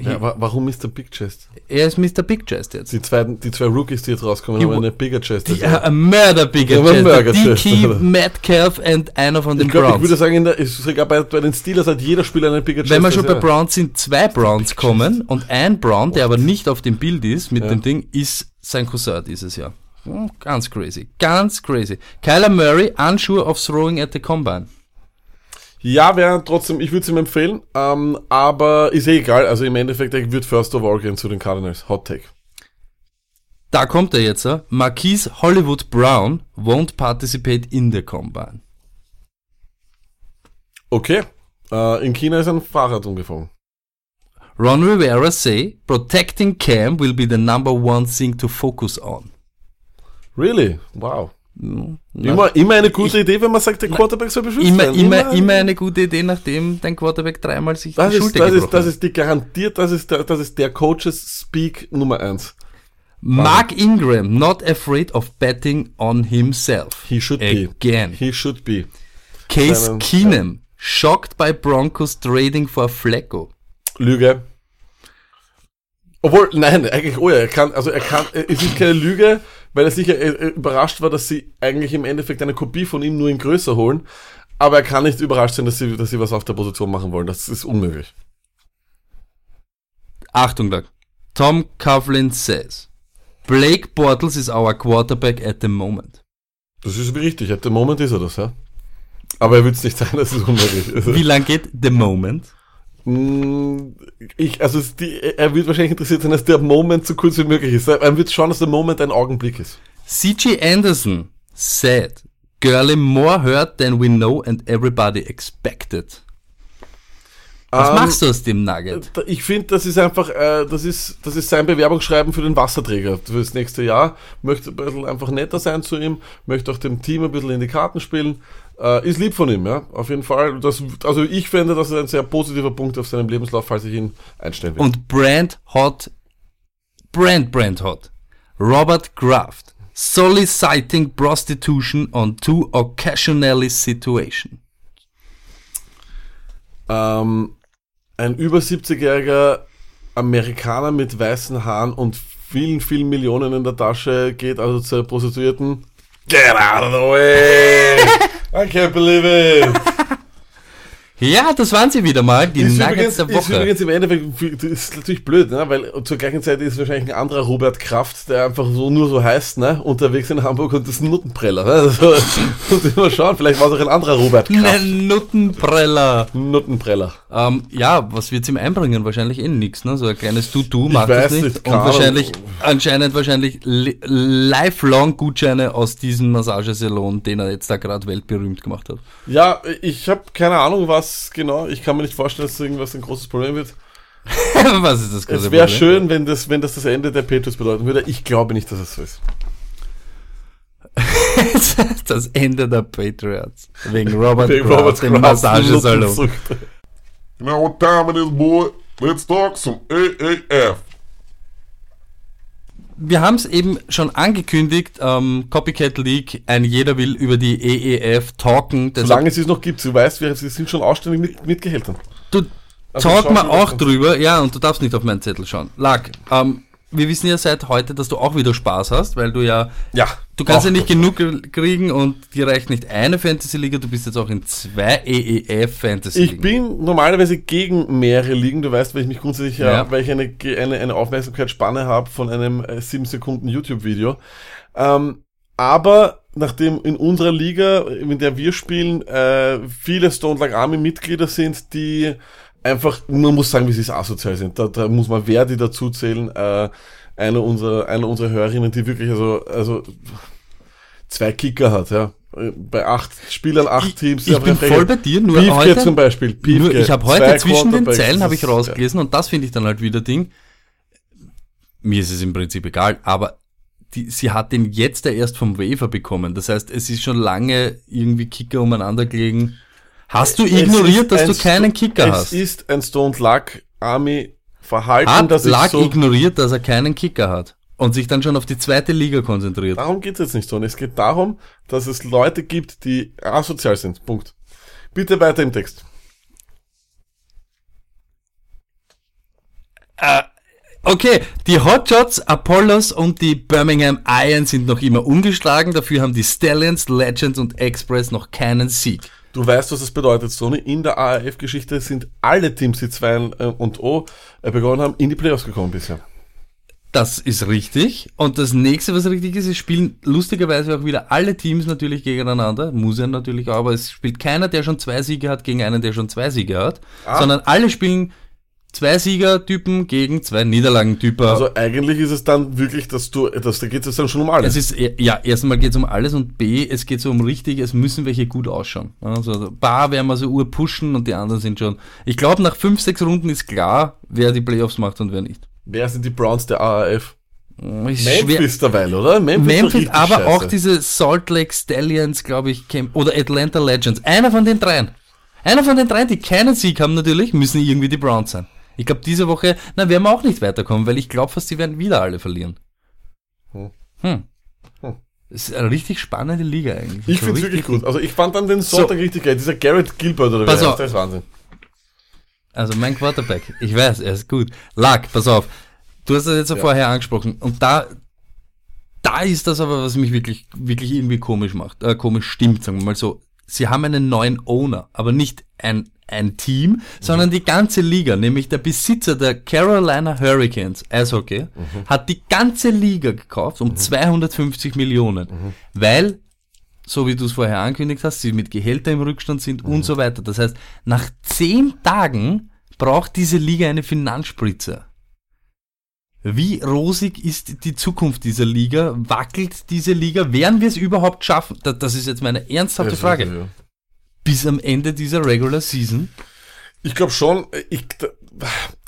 [0.02, 0.88] Ja, wa warum Mr.
[0.88, 1.50] Big Chest?
[1.68, 2.22] Er ist Mr.
[2.22, 2.94] Big Chest jetzt.
[2.94, 5.48] Die zwei, die zwei Rookies, die jetzt rauskommen, haben eine Bigger Chest.
[5.48, 5.84] Die, als er.
[5.84, 7.66] a murder bigger Ja, Chest.
[7.66, 8.00] Murder oder?
[8.00, 10.20] Metcalf und einer von den ich glaube, ich würde Browns.
[10.20, 12.94] sagen, in der, ist sogar bei, bei den Steelers hat jeder Spieler eine Bigger Chest.
[12.94, 13.40] Wenn wir schon bei er.
[13.40, 17.52] Browns sind, zwei Browns kommen und ein Brown, der aber nicht auf dem Bild ist
[17.52, 19.74] mit dem Ding, ist sein Cousin dieses Jahr.
[20.04, 21.10] Hm, Ganz crazy.
[21.20, 21.98] Ganz crazy.
[22.22, 24.68] Kyler Murray, unsure of throwing at the combine.
[25.80, 29.48] Ja, wäre trotzdem, ich würde es ihm empfehlen, ähm, aber ist eh egal.
[29.48, 31.90] Also im Endeffekt, er wird First of All gehen zu den Cardinals.
[31.90, 32.24] Hot Take.
[33.72, 34.46] Da kommt er jetzt.
[34.46, 34.60] äh.
[34.70, 38.62] Marquise Hollywood Brown won't participate in the combine.
[40.90, 41.24] Okay.
[41.72, 43.50] Äh, in China ist ein Fahrrad umgefallen.
[44.60, 49.31] Ron Rivera say protecting Cam will be the number one thing to focus on.
[50.38, 50.80] Really?
[50.94, 51.32] Wow.
[51.56, 54.96] Na, Immer, immer eine gute Idee, wenn man sagt, der Quarterback soll beschützt immer, werden.
[55.00, 58.48] immer, immer eine gute Idee, nachdem dein Quarterback dreimal sich Das die ist, Schulter das,
[58.48, 58.94] ist, gebrochen das hat.
[58.94, 62.56] ist die garantiert, das ist der, das ist der Coaches Speak Nummer eins.
[63.20, 67.06] Mark Ingram not afraid of betting on himself.
[67.08, 67.70] He should be.
[67.70, 68.14] Again.
[68.14, 68.86] He should be.
[69.50, 73.52] Case Seinen- Keenum shocked by Broncos trading for Flecko.
[74.00, 74.42] Lüge.
[76.24, 79.42] Obwohl, nein, eigentlich, oh ja, er kann, also er kann, es ist keine Lüge,
[79.74, 83.18] weil er sicher äh, überrascht war, dass sie eigentlich im Endeffekt eine Kopie von ihm
[83.18, 84.08] nur in größer holen.
[84.60, 87.12] Aber er kann nicht überrascht sein, dass sie, dass sie was auf der Position machen
[87.12, 87.28] wollen.
[87.28, 88.14] Das ist unmöglich.
[90.34, 90.84] Achtung, Doug.
[91.34, 92.90] Tom Coughlin says,
[93.48, 96.22] Blake Bortles is our quarterback at the moment.
[96.84, 97.52] Das ist richtig.
[97.52, 98.54] At the moment ist er das, ja.
[99.40, 101.06] Aber er will es nicht sein, das ist unmöglich.
[101.06, 102.54] Wie lang geht the moment?
[103.06, 103.94] Mm,
[104.38, 107.74] Ich, also die, er wird wahrscheinlich interessiert sein, dass der Moment so kurz wie möglich
[107.74, 107.88] ist.
[107.88, 109.80] Er wird schauen, dass der Moment ein Augenblick ist.
[110.08, 112.24] CJ Anderson said,
[112.60, 116.22] Gurley more hurt than we know and everybody expected.
[117.74, 119.10] Was Ähm, machst du aus dem Nugget?
[119.28, 123.18] Ich finde, das ist einfach, äh, das ist, das ist sein Bewerbungsschreiben für den Wasserträger
[123.24, 124.18] für das nächste Jahr.
[124.42, 127.62] Möchte ein bisschen einfach netter sein zu ihm, möchte auch dem Team ein bisschen in
[127.62, 128.42] die Karten spielen.
[128.82, 130.60] Äh, ist lieb von ihm, ja, auf jeden Fall.
[130.60, 133.94] Das, also ich finde, das ist ein sehr positiver Punkt auf seinem Lebenslauf, falls ich
[133.94, 134.82] ihn einstellen will.
[134.82, 136.10] Und Brand Hot,
[137.12, 138.12] Brand Brand Hot,
[138.60, 144.60] Robert Kraft, soliciting prostitution on two occasionally situation.
[146.90, 147.56] Ähm,
[148.18, 149.60] ein über 70-jähriger
[150.16, 155.86] Amerikaner mit weißen Haaren und vielen, vielen Millionen in der Tasche geht also zur Prostituierten.
[156.28, 158.30] Get out of the way!
[158.54, 159.91] I can't believe it!
[161.22, 163.56] Ja, das waren sie wieder mal, die Ist Nuggets übrigens, der ist Woche.
[163.58, 165.64] übrigens im Endeffekt ist natürlich blöd, ne?
[165.70, 169.24] weil zur gleichen Zeit ist wahrscheinlich ein anderer Robert Kraft, der einfach so nur so
[169.24, 169.82] heißt, ne?
[169.84, 171.64] unterwegs in Hamburg und das ist ein Nuttenpreller.
[171.64, 171.72] Ne?
[171.72, 172.14] Also,
[172.72, 174.66] muss mal schauen, vielleicht war es auch ein anderer Robert Kraft.
[174.66, 176.26] Ein Nuttenpreller.
[176.34, 177.14] Nuttenpreller.
[177.32, 179.06] Ähm, ja, was wird's ihm einbringen?
[179.06, 179.98] Wahrscheinlich eh nix, ne?
[179.98, 181.44] So ein kleines Tutu macht das nicht.
[181.44, 187.78] nicht, Und wahrscheinlich, anscheinend wahrscheinlich li- lifelong Gutscheine aus diesem Massagesalon, den er jetzt da
[187.78, 188.98] gerade weltberühmt gemacht hat.
[189.28, 191.68] Ja, ich habe keine Ahnung, was genau.
[191.68, 193.74] Ich kann mir nicht vorstellen, dass irgendwas ein großes Problem wird.
[194.82, 197.58] was ist das große Es wäre schön, wenn das, wenn das das Ende der Patriots
[197.58, 198.04] bedeuten würde.
[198.06, 199.22] Ich glaube nicht, dass es so ist.
[202.08, 203.70] das Ende der Patriots.
[203.86, 206.30] Wegen Robert, Wegen Kraft Robert im Massagesalon.
[207.40, 208.70] Know what time it is, boy?
[209.00, 210.78] Let's talk some AAF.
[213.04, 218.34] Wir haben es eben schon angekündigt, ähm, Copycat League, ein jeder will über die EEF
[218.34, 218.94] talken.
[218.96, 221.96] Solange es es noch gibt, du weißt, wir, sind schon ausständig mit, mit Gehältern.
[222.30, 222.44] Du
[222.94, 225.72] Also talk mal auch drüber, ja, und du darfst nicht auf meinen Zettel schauen.
[225.78, 229.42] Lack, ähm, wir wissen ja seit heute, dass du auch wieder Spaß hast, weil du
[229.42, 230.08] ja, Ja.
[230.36, 231.16] du kannst ja nicht genug
[231.52, 236.36] kriegen und dir reicht nicht eine Fantasy-Liga, du bist jetzt auch in zwei EEF Fantasy-Ligen.
[236.36, 238.62] Ich bin normalerweise gegen mehrere Ligen.
[238.62, 239.90] Du weißt, weil ich mich grundsätzlich, ja.
[239.90, 244.18] Weil ich eine, eine, eine Aufmerksamkeitsspanne habe von einem äh, 7 Sekunden YouTube-Video.
[244.76, 245.24] Ähm,
[245.58, 251.28] aber nachdem in unserer Liga, in der wir spielen, äh, viele Stone Like Army Mitglieder
[251.28, 252.16] sind, die
[252.64, 254.58] einfach, man muss sagen, wie sie es asozial sind.
[254.58, 256.30] Da, da muss man Verdi dazu zählen.
[256.30, 256.70] Äh,
[257.16, 259.84] eine unserer, eine unserer Hörerinnen, die wirklich also, also
[261.08, 262.14] zwei Kicker hat, ja.
[262.56, 264.26] Bei acht Spielern, acht ich, Teams.
[264.26, 266.34] ich bin voll bei dir, nur Piefke heute, zum Beispiel.
[266.34, 269.52] Piefke, nur, ich habe heute zwischen den Zeilen habe ich rausgelesen und das finde ich
[269.52, 270.32] dann halt wieder Ding.
[271.82, 273.40] Mir ist es im Prinzip egal, aber
[273.94, 276.34] die, sie hat den jetzt ja erst vom Waiver bekommen.
[276.34, 279.58] Das heißt, es ist schon lange irgendwie Kicker umeinander gelegen.
[280.12, 282.34] Hast du Es ignoriert, dass du keinen Kicker es hast?
[282.34, 287.30] ist ein Stone Luck Army Verhalten, Hat dass Lack so, ignoriert, dass er keinen Kicker
[287.30, 289.78] hat und sich dann schon auf die zweite Liga konzentriert.
[289.78, 290.58] darum geht's jetzt nicht so.
[290.58, 294.06] Und es geht darum, dass es Leute gibt, die asozial sind.
[294.06, 294.36] Punkt.
[294.94, 295.86] Bitte weiter im Text.
[300.84, 305.74] Okay, die Hotshots, Apollos und die Birmingham Iron sind noch immer ungeschlagen.
[305.74, 309.10] Dafür haben die Stallions, Legends und Express noch keinen Sieg.
[309.34, 310.58] Du weißt, was das bedeutet, Sony.
[310.58, 313.18] In der ARF-Geschichte sind alle Teams, die 2
[313.58, 314.06] und O
[314.42, 316.00] äh, begonnen haben, in die Playoffs gekommen bisher.
[316.92, 318.10] Das ist richtig.
[318.18, 322.74] Und das nächste, was richtig ist, es spielen lustigerweise auch wieder alle Teams natürlich gegeneinander.
[322.74, 325.82] Muss ja natürlich auch, aber es spielt keiner, der schon zwei Siege hat, gegen einen,
[325.82, 326.82] der schon zwei Siege hat.
[327.06, 327.20] Ah.
[327.20, 328.12] Sondern alle spielen
[328.72, 331.26] zwei Siegertypen gegen zwei Niederlagentypen.
[331.26, 334.30] Also eigentlich ist es dann wirklich, dass du, dass, da geht es dann schon um
[334.30, 334.56] alles.
[334.56, 337.60] Es ist, ja, erstmal geht es um alles und B, es geht so um richtig,
[337.60, 338.94] es müssen welche gut ausschauen.
[339.02, 341.78] Also, paar werden wir so ur pushen und die anderen sind schon.
[342.06, 345.48] Ich glaube, nach fünf, sechs Runden ist klar, wer die Playoffs macht und wer nicht.
[345.66, 347.16] Wer sind die Browns der ARF?
[347.88, 348.26] Ist schwer.
[348.26, 349.20] Memphis derweil, oder?
[349.20, 350.28] Memphis, Memphis, aber scheiße.
[350.28, 354.04] auch diese Salt Lake Stallions, glaube ich, oder Atlanta Legends.
[354.04, 354.92] Einer von den dreien.
[355.44, 358.48] Einer von den dreien, die keinen Sieg haben natürlich, müssen irgendwie die Browns sein.
[358.82, 361.60] Ich glaube, diese Woche, na, werden wir auch nicht weiterkommen, weil ich glaube fast, die
[361.60, 362.60] werden wieder alle verlieren.
[363.52, 363.70] Hm.
[364.02, 364.24] Hm.
[364.82, 364.96] Hm.
[365.30, 367.08] Das ist eine richtig spannende Liga eigentlich.
[367.08, 367.86] Ich So find's richtig wirklich gut.
[367.86, 369.36] Also ich fand dann den Sonntag richtig geil.
[369.36, 371.22] Dieser Garrett Gilbert oder heißt, der ist Wahnsinn.
[372.54, 374.50] Also mein Quarterback, ich weiß, er ist gut.
[374.74, 375.48] Lack, pass auf.
[376.06, 376.56] Du hast das jetzt ja.
[376.56, 377.36] vorher angesprochen.
[377.40, 377.86] Und da,
[379.04, 382.80] da ist das aber, was mich wirklich, wirklich irgendwie komisch macht, äh, komisch stimmt, sagen
[382.80, 383.22] wir mal so.
[383.52, 388.50] Sie haben einen neuen Owner, aber nicht ein, ein Team, sondern die ganze Liga, nämlich
[388.50, 391.86] der Besitzer der Carolina Hurricanes, Eishockey, mhm.
[391.86, 393.76] hat die ganze Liga gekauft um mhm.
[393.76, 395.54] 250 Millionen, mhm.
[395.74, 396.20] weil,
[396.86, 399.84] so wie du es vorher angekündigt hast, sie mit Gehälter im Rückstand sind und mhm.
[399.84, 400.22] so weiter.
[400.22, 404.86] Das heißt, nach zehn Tagen braucht diese Liga eine Finanzspritze.
[406.24, 408.94] Wie rosig ist die Zukunft dieser Liga?
[408.96, 410.32] Wackelt diese Liga?
[410.32, 411.58] Werden wir es überhaupt schaffen?
[411.64, 413.26] Das ist jetzt meine ernsthafte Frage.
[413.26, 413.48] Ja.
[414.24, 416.10] Bis am Ende dieser Regular Season?
[416.84, 417.48] Ich glaube schon.
[417.70, 417.86] Ich,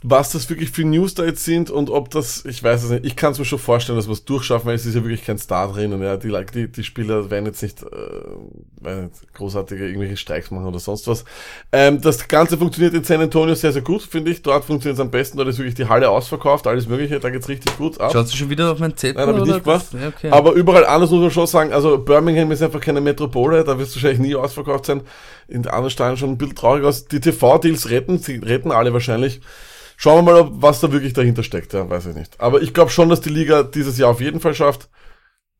[0.03, 3.05] was das wirklich für News da jetzt sind und ob das, ich weiß es nicht,
[3.05, 5.23] ich kann es mir schon vorstellen, dass wir es durchschaffen, weil es ist ja wirklich
[5.23, 9.87] kein Star drin und ja, die, die, die Spieler werden jetzt nicht, äh, nicht großartige
[9.87, 11.23] irgendwelche Streiks machen oder sonst was.
[11.71, 14.41] Ähm, das Ganze funktioniert in San Antonio sehr, sehr gut, finde ich.
[14.41, 17.47] Dort funktioniert es am besten, dort ist wirklich die Halle ausverkauft, alles mögliche, da geht's
[17.47, 18.11] richtig gut ab.
[18.11, 19.25] Schaust du schon wieder auf mein Zettel?
[19.25, 19.85] Nein, habe ich nicht gemacht.
[19.93, 20.29] Das, okay.
[20.31, 23.87] Aber überall anders muss man schon sagen, also Birmingham ist einfach keine Metropole, da wird
[23.87, 25.01] es wahrscheinlich nie ausverkauft sein.
[25.47, 27.05] In anderen Steinen schon ein bisschen traurig aus.
[27.05, 29.39] Die TV-Deals retten, sie retten alle wahrscheinlich.
[30.03, 32.37] Schauen wir mal, was da wirklich dahinter steckt, ja, weiß ich nicht.
[32.41, 34.89] Aber ich glaube schon, dass die Liga dieses Jahr auf jeden Fall schafft.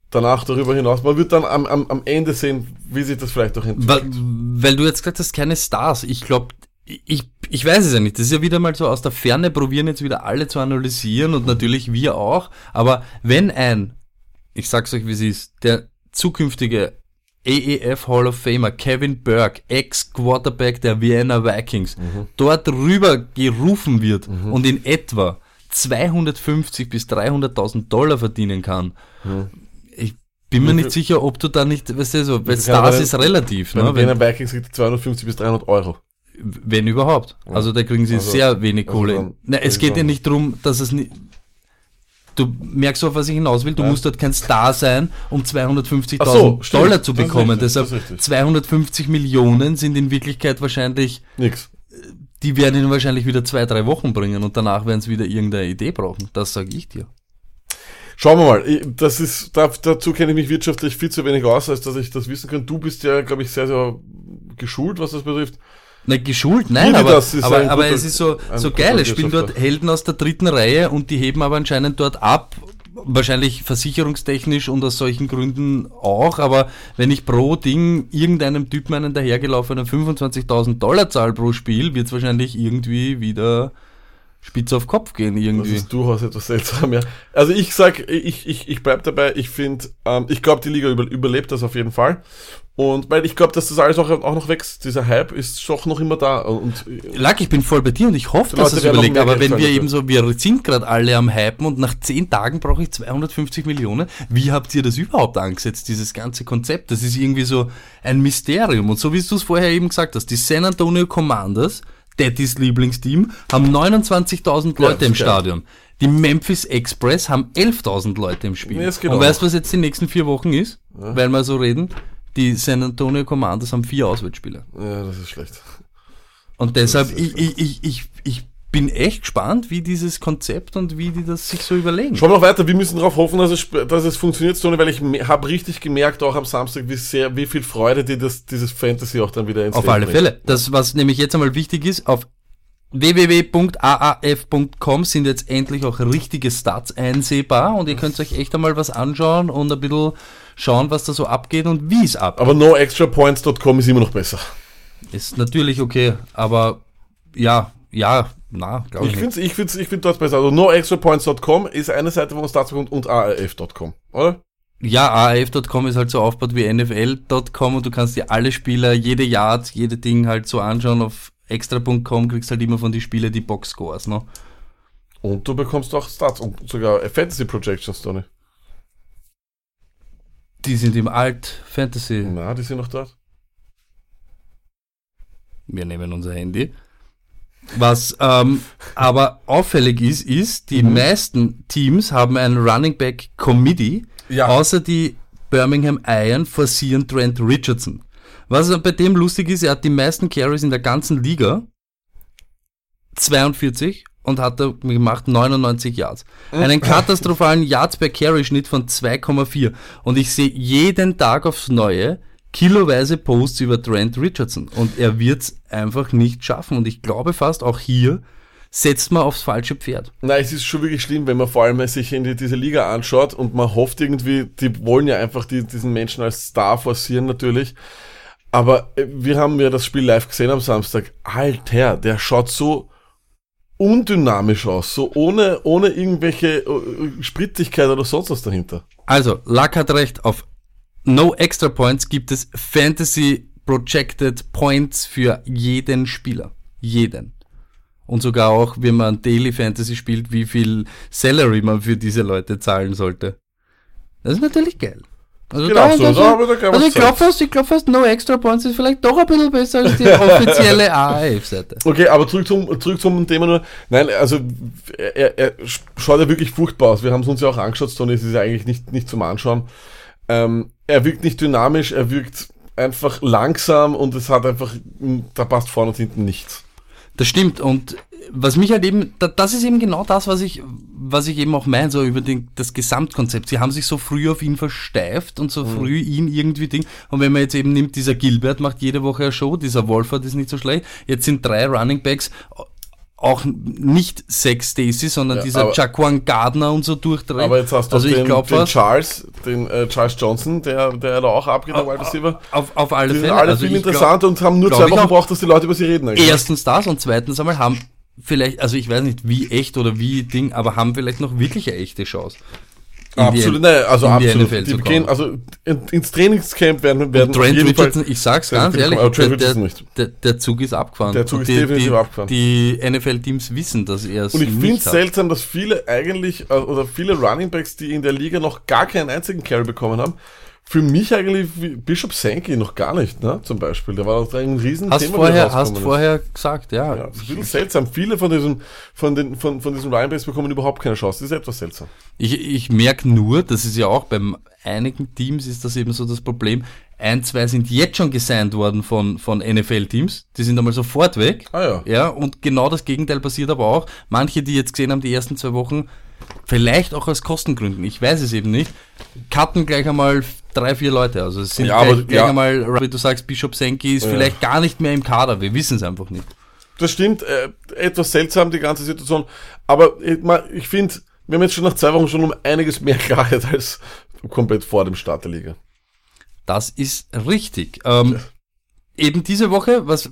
[0.09, 1.01] Danach darüber hinaus.
[1.01, 4.03] Man wird dann am, am, am Ende sehen, wie sich das vielleicht auch entwickelt.
[4.03, 6.03] Weil, weil du jetzt gesagt hast, keine Stars.
[6.03, 6.53] Ich glaube,
[6.83, 8.19] ich, ich weiß es ja nicht.
[8.19, 11.35] Das ist ja wieder mal so aus der Ferne, probieren jetzt wieder alle zu analysieren
[11.35, 12.51] und natürlich wir auch.
[12.73, 13.93] Aber wenn ein,
[14.53, 16.97] ich sag's euch wie es ist, der zukünftige
[17.45, 22.27] AEF Hall of Famer Kevin Burke, Ex-Quarterback der Vienna Vikings, mhm.
[22.37, 24.53] dort rüber gerufen wird mhm.
[24.53, 25.37] und in etwa
[25.69, 28.93] 250 bis 300.000 Dollar verdienen kann.
[29.23, 29.49] Mhm.
[29.95, 30.15] Ich
[30.49, 33.75] bin mir nicht sicher, ob du da nicht, weißt du, so, weil Stars ist relativ.
[33.75, 33.95] Ne?
[33.95, 35.97] Vienna Vikings kriegt 250 bis 300 Euro.
[36.35, 37.35] Wenn überhaupt.
[37.45, 39.15] Also da kriegen sie also, sehr wenig also Kohle.
[39.15, 41.11] Dann, Na, es geht ja nicht darum, dass es nicht,
[42.35, 43.73] Du merkst auf, was ich hinaus will.
[43.73, 43.89] Du ja.
[43.89, 47.59] musst dort kein Star sein, um 250.000 so, Dollar zu bekommen.
[47.59, 51.69] Das Deshalb 250 Millionen sind in Wirklichkeit wahrscheinlich nix.
[52.41, 55.67] Die werden ihn wahrscheinlich wieder zwei, drei Wochen bringen und danach werden sie wieder irgendeine
[55.67, 56.29] Idee brauchen.
[56.33, 57.07] Das sage ich dir.
[58.15, 58.81] Schauen wir mal.
[58.95, 62.27] Das ist, dazu kenne ich mich wirtschaftlich viel zu wenig aus, als dass ich das
[62.27, 62.65] wissen kann.
[62.65, 63.95] Du bist ja, glaube ich, sehr, sehr
[64.57, 65.57] geschult, was das betrifft.
[66.05, 68.99] Na, geschult, nein, aber, aber, aber es ist so, so geil.
[68.99, 72.55] Es spielen dort Helden aus der dritten Reihe und die heben aber anscheinend dort ab.
[72.95, 79.13] Wahrscheinlich versicherungstechnisch und aus solchen Gründen auch, aber wenn ich pro Ding irgendeinem Typen einen
[79.13, 83.71] dahergelaufenen 25.000 Dollar zahl pro Spiel, wird es wahrscheinlich irgendwie wieder
[84.43, 85.73] spitz auf Kopf gehen irgendwie.
[85.73, 86.99] Das ist durchaus etwas seltsam, ja.
[87.31, 90.89] Also ich sag, ich, ich, ich bleib dabei, ich finde, ähm, ich glaube, die Liga
[90.89, 92.21] über, überlebt das auf jeden Fall.
[92.75, 94.83] Und weil ich glaube, dass das alles auch, auch noch wächst.
[94.83, 96.39] Dieser Hype ist doch noch immer da.
[96.39, 99.17] Und, Lack, ich bin voll bei dir und ich hoffe, dass es überlegt.
[99.19, 102.59] Aber wenn wir eben so, wir sind gerade alle am Hypen und nach zehn Tagen
[102.59, 104.07] brauche ich 250 Millionen.
[104.27, 106.89] Wie habt ihr das überhaupt angesetzt, dieses ganze Konzept?
[106.89, 107.69] Das ist irgendwie so
[108.01, 108.89] ein Mysterium.
[108.89, 111.81] Und so wie du es vorher eben gesagt hast, die San Antonio Commanders,
[112.17, 115.63] Daddys Lieblingsteam, haben 29.000 Leute ja, im Stadion.
[116.01, 118.77] Die Memphis Express haben 11.000 Leute im Spiel.
[118.77, 120.79] Nee, und weißt du, was jetzt die nächsten vier Wochen ist?
[120.99, 121.15] Ja.
[121.15, 121.89] Weil wir so reden?
[122.35, 124.65] Die San Antonio Commanders haben vier Auswärtsspiele.
[124.77, 125.61] Ja, das ist schlecht.
[126.57, 131.11] Und deshalb, ich, ich, ich, ich, ich bin echt gespannt, wie dieses Konzept und wie
[131.11, 132.15] die das sich so überlegen.
[132.15, 132.67] Schauen wir noch weiter.
[132.67, 136.23] Wir müssen darauf hoffen, dass es, dass es funktioniert, Tony, weil ich habe richtig gemerkt,
[136.23, 139.63] auch am Samstag, wie sehr, wie viel Freude dir das, dieses Fantasy auch dann wieder
[139.65, 140.17] ins Auf Leben alle bringt.
[140.17, 140.41] Fälle.
[140.45, 142.27] Das, was nämlich jetzt einmal wichtig ist, auf
[142.93, 148.89] www.aaf.com sind jetzt endlich auch richtige Stats einsehbar und ihr könnt euch echt einmal was
[148.89, 150.13] anschauen und ein bisschen
[150.55, 152.41] schauen, was da so abgeht und wie es abgeht.
[152.41, 154.39] Aber noextrapoints.com ist immer noch besser.
[155.11, 156.81] Ist natürlich okay, aber
[157.35, 159.13] ja, ja, na, glaube ich.
[159.13, 160.37] Ich finde ich find's, ich find dort besser.
[160.37, 164.39] Also noextrapoints.com ist eine Seite, wo man Stats bekommt und aaf.com, oder?
[164.85, 169.23] Ja, AAF.com ist halt so aufgebaut wie NFL.com und du kannst dir alle Spieler, jede
[169.23, 171.01] Yard, jede Ding halt so anschauen.
[171.01, 174.23] Auf extra.com kriegst halt immer von den Spielern die Box-Scores, ne?
[175.21, 178.23] Und du bekommst auch Stats und sogar Fantasy Projections, Tony.
[180.65, 182.25] Die sind im Alt-Fantasy.
[182.33, 183.17] Na, die sind noch dort.
[185.67, 186.73] Wir nehmen unser Handy.
[187.77, 188.61] Was ähm,
[188.95, 190.93] aber auffällig ist, ist, die mhm.
[190.93, 194.47] meisten Teams haben ein Running Back Committee, ja.
[194.47, 195.15] außer die
[195.49, 198.03] Birmingham Iron forcieren Trent Richardson.
[198.49, 201.63] Was bei dem lustig ist, er hat die meisten Carries in der ganzen Liga.
[203.15, 206.25] 42 und hat er gemacht 99 Yards.
[206.51, 212.19] Einen katastrophalen Yards per Carry Schnitt von 2,4 und ich sehe jeden Tag aufs Neue
[212.51, 217.33] kiloweise Posts über Trent Richardson und er wird es einfach nicht schaffen und ich glaube
[217.33, 218.21] fast auch hier
[218.75, 220.11] setzt man aufs falsche Pferd.
[220.21, 222.91] Nein, es ist schon wirklich schlimm, wenn man vor allem sich in die, diese Liga
[222.91, 227.27] anschaut und man hofft irgendwie, die wollen ja einfach die, diesen Menschen als Star forcieren
[227.27, 227.75] natürlich.
[228.51, 231.13] Aber äh, wir haben ja das Spiel live gesehen am Samstag.
[231.23, 232.89] Alter, der schaut so
[233.83, 238.85] undynamisch aus, so ohne, ohne irgendwelche äh, Spritzigkeit oder sonst was dahinter.
[239.05, 240.47] Also, Luck hat recht, auf
[241.03, 246.55] No Extra Points gibt es Fantasy Projected Points für jeden Spieler.
[246.79, 247.33] Jeden.
[248.05, 252.59] Und sogar auch, wenn man Daily Fantasy spielt, wie viel Salary man für diese Leute
[252.59, 253.37] zahlen sollte.
[254.23, 255.01] Das ist natürlich geil.
[255.53, 258.37] Also, Genau so, das- da gar also ich glaube fast, ich glaube fast, No Extra
[258.37, 261.77] Points ist vielleicht doch ein bisschen besser als die offizielle AAF-Seite.
[261.85, 263.61] Okay, aber zurück zum, zurück zum Thema nur.
[263.89, 264.39] Nein, also
[264.97, 265.53] er, er
[265.95, 267.03] schaut ja wirklich furchtbar aus.
[267.03, 269.21] Wir haben es uns ja auch angeschaut, Tony, es ist ja eigentlich nicht, nicht zum
[269.21, 269.63] Anschauen.
[270.27, 274.73] Ähm, er wirkt nicht dynamisch, er wirkt einfach langsam und es hat einfach,
[275.35, 276.63] da passt vorne und hinten nichts.
[277.15, 277.59] Das stimmt.
[277.61, 277.95] Und
[278.31, 280.61] was mich halt eben, da- das ist eben genau das, was ich,
[280.95, 283.49] was ich eben auch meine, so über den, das Gesamtkonzept.
[283.49, 286.85] Sie haben sich so früh auf ihn versteift und so früh ihn irgendwie Ding.
[287.09, 290.23] Und wenn man jetzt eben nimmt, dieser Gilbert macht jede Woche eine Show, dieser Wolfert
[290.25, 290.85] ist nicht so schlecht.
[291.07, 292.31] Jetzt sind drei Running Backs
[293.17, 297.39] auch nicht Sex Stacy, sondern Ja, dieser Jaquan Gardner und so durchdreht.
[297.45, 301.21] Aber jetzt hast du also den, glaube den Charles, den äh, Charles Johnson, der, der
[301.21, 302.41] da auch abgeht, Wide Receiver.
[302.51, 303.39] auf, auf alle Die sind Fälle.
[303.39, 305.03] alle Also viel ich glaub- und haben nur glaub zwei Wochen auch.
[305.03, 306.09] gebraucht, dass die Leute über sie reden.
[306.09, 306.27] eigentlich.
[306.27, 307.79] Erstens das und zweitens einmal haben
[308.21, 311.69] vielleicht, also ich weiß nicht wie echt oder wie Ding, aber haben vielleicht noch wirklich
[311.69, 312.37] eine echte Chance.
[313.15, 314.51] die Absolut, nein, also die absolut.
[314.51, 318.19] Die zu gehen, also in, ins Trainingscamp werden, werden Trent auf jeden Fall- Richardson, ich
[318.19, 321.13] sag's ganz ehrlich, Trent der, Richardson der, der, der Zug ist abgefahren.
[321.13, 322.27] Der Zug Und ist die, definitiv die, abgefahren.
[322.27, 326.53] Die NFL-Teams wissen, dass er es Und ich finde es seltsam, dass viele eigentlich, äh,
[326.53, 330.13] oder viele Runningbacks, die in der Liga noch gar keinen einzigen Carry bekommen haben,
[330.73, 333.39] für mich eigentlich wie Bishop Sankey noch gar nicht, ne?
[333.43, 333.93] Zum Beispiel.
[333.93, 335.83] Der war ein riesen Hast Thema, vorher, er hast ist.
[335.83, 336.95] vorher gesagt, ja.
[336.95, 337.85] Ja, das ist ein bisschen seltsam.
[337.85, 338.61] Viele von diesen,
[338.95, 341.19] von den, von, von diesen Runningbacks bekommen überhaupt keine Chance.
[341.19, 341.89] Das ist etwas seltsam.
[342.17, 346.05] Ich, ich merke nur, das ist ja auch beim einigen Teams ist das eben so
[346.05, 346.63] das Problem.
[346.97, 350.25] Ein, zwei sind jetzt schon gesigned worden von, von NFL-Teams.
[350.35, 351.45] Die sind einmal sofort weg.
[351.51, 351.83] Ah ja.
[351.85, 353.85] Ja, und genau das Gegenteil passiert aber auch.
[354.09, 355.87] Manche, die jetzt gesehen haben, die ersten zwei Wochen,
[356.45, 358.71] vielleicht auch aus Kostengründen, ich weiß es eben nicht,
[359.29, 361.23] cutten gleich einmal drei, vier Leute.
[361.23, 362.25] Also es sind Ja, gleich, aber- gleich ja.
[362.27, 364.09] einmal, wie du sagst, Bishop Senki ist Ja.
[364.11, 365.41] vielleicht gar nicht mehr im Kader.
[365.41, 366.25] Wir wissen es einfach nicht.
[366.79, 369.25] Das stimmt, äh, etwas seltsam, die ganze Situation.
[369.67, 369.93] Aber
[370.53, 370.95] ich finde,
[371.27, 373.79] wir haben jetzt schon nach zwei Wochen schon um einiges mehr Klarheit als
[374.29, 375.55] komplett vor dem Start der Liga.
[376.45, 377.79] Das ist richtig.
[377.85, 378.19] Ähm,
[378.97, 380.09] eben diese Woche, was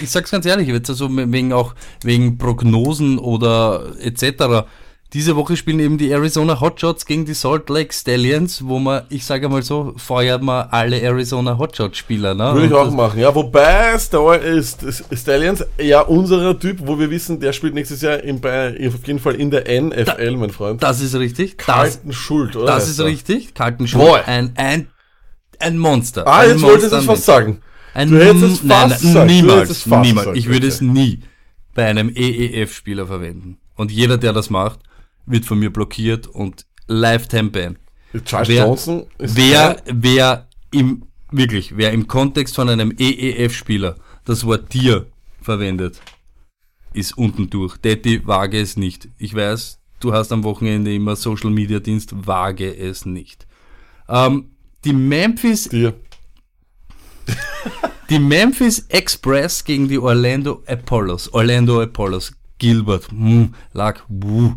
[0.00, 4.66] ich sag's ganz ehrlich, jetzt also wegen auch wegen Prognosen oder etc.
[5.14, 9.24] Diese Woche spielen eben die Arizona Hotshots gegen die Salt Lake Stallions, wo man, ich
[9.24, 12.34] sage mal so, feuert man alle Arizona Hotshot Spieler.
[12.34, 12.52] Ne?
[12.52, 13.32] Würde ich auch das- machen, ja.
[13.32, 18.24] Wobei Star ist, ist Stallions ja unserer Typ, wo wir wissen, der spielt nächstes Jahr
[18.24, 20.82] in, auf jeden Fall in der NFL, mein Freund.
[20.82, 21.58] Das ist richtig.
[21.58, 22.66] Das, Kalten Schuld, oder?
[22.66, 23.04] das ist er?
[23.04, 23.54] richtig.
[23.54, 23.88] Kalten Boah.
[23.88, 24.24] Schwur.
[24.26, 24.88] Ein, ein,
[25.60, 26.26] ein Monster.
[26.26, 27.58] Ah, ein jetzt wollte ich Monster das an fast sagen.
[27.94, 29.30] Ein Du hättest es nein, fast nein, gesagt.
[29.30, 30.24] Du niemals, es fast niemals.
[30.24, 30.74] gesagt, Ich würde okay.
[30.74, 31.20] es nie
[31.72, 33.58] bei einem EEF-Spieler verwenden.
[33.76, 34.80] Und jeder, der das macht,
[35.26, 37.78] wird von mir blockiert und Lifetime-Ban.
[38.24, 44.44] Charles Wer- Johnson ist Wer, wer im, wirklich, wer im Kontext von einem EEF-Spieler das
[44.44, 45.06] Wort Tier
[45.40, 46.00] verwendet,
[46.92, 47.76] ist unten durch.
[47.78, 49.08] Detti, wage es nicht.
[49.18, 53.46] Ich weiß, du hast am Wochenende immer Social Media Dienst, wage es nicht.
[54.08, 54.50] Ähm,
[54.84, 55.94] die Memphis dir.
[58.10, 61.32] die Memphis Express gegen die Orlando Apollos.
[61.32, 62.32] Orlando Apollos.
[62.58, 63.10] Gilbert.
[63.10, 64.02] Hm, lag.
[64.08, 64.54] Wuh.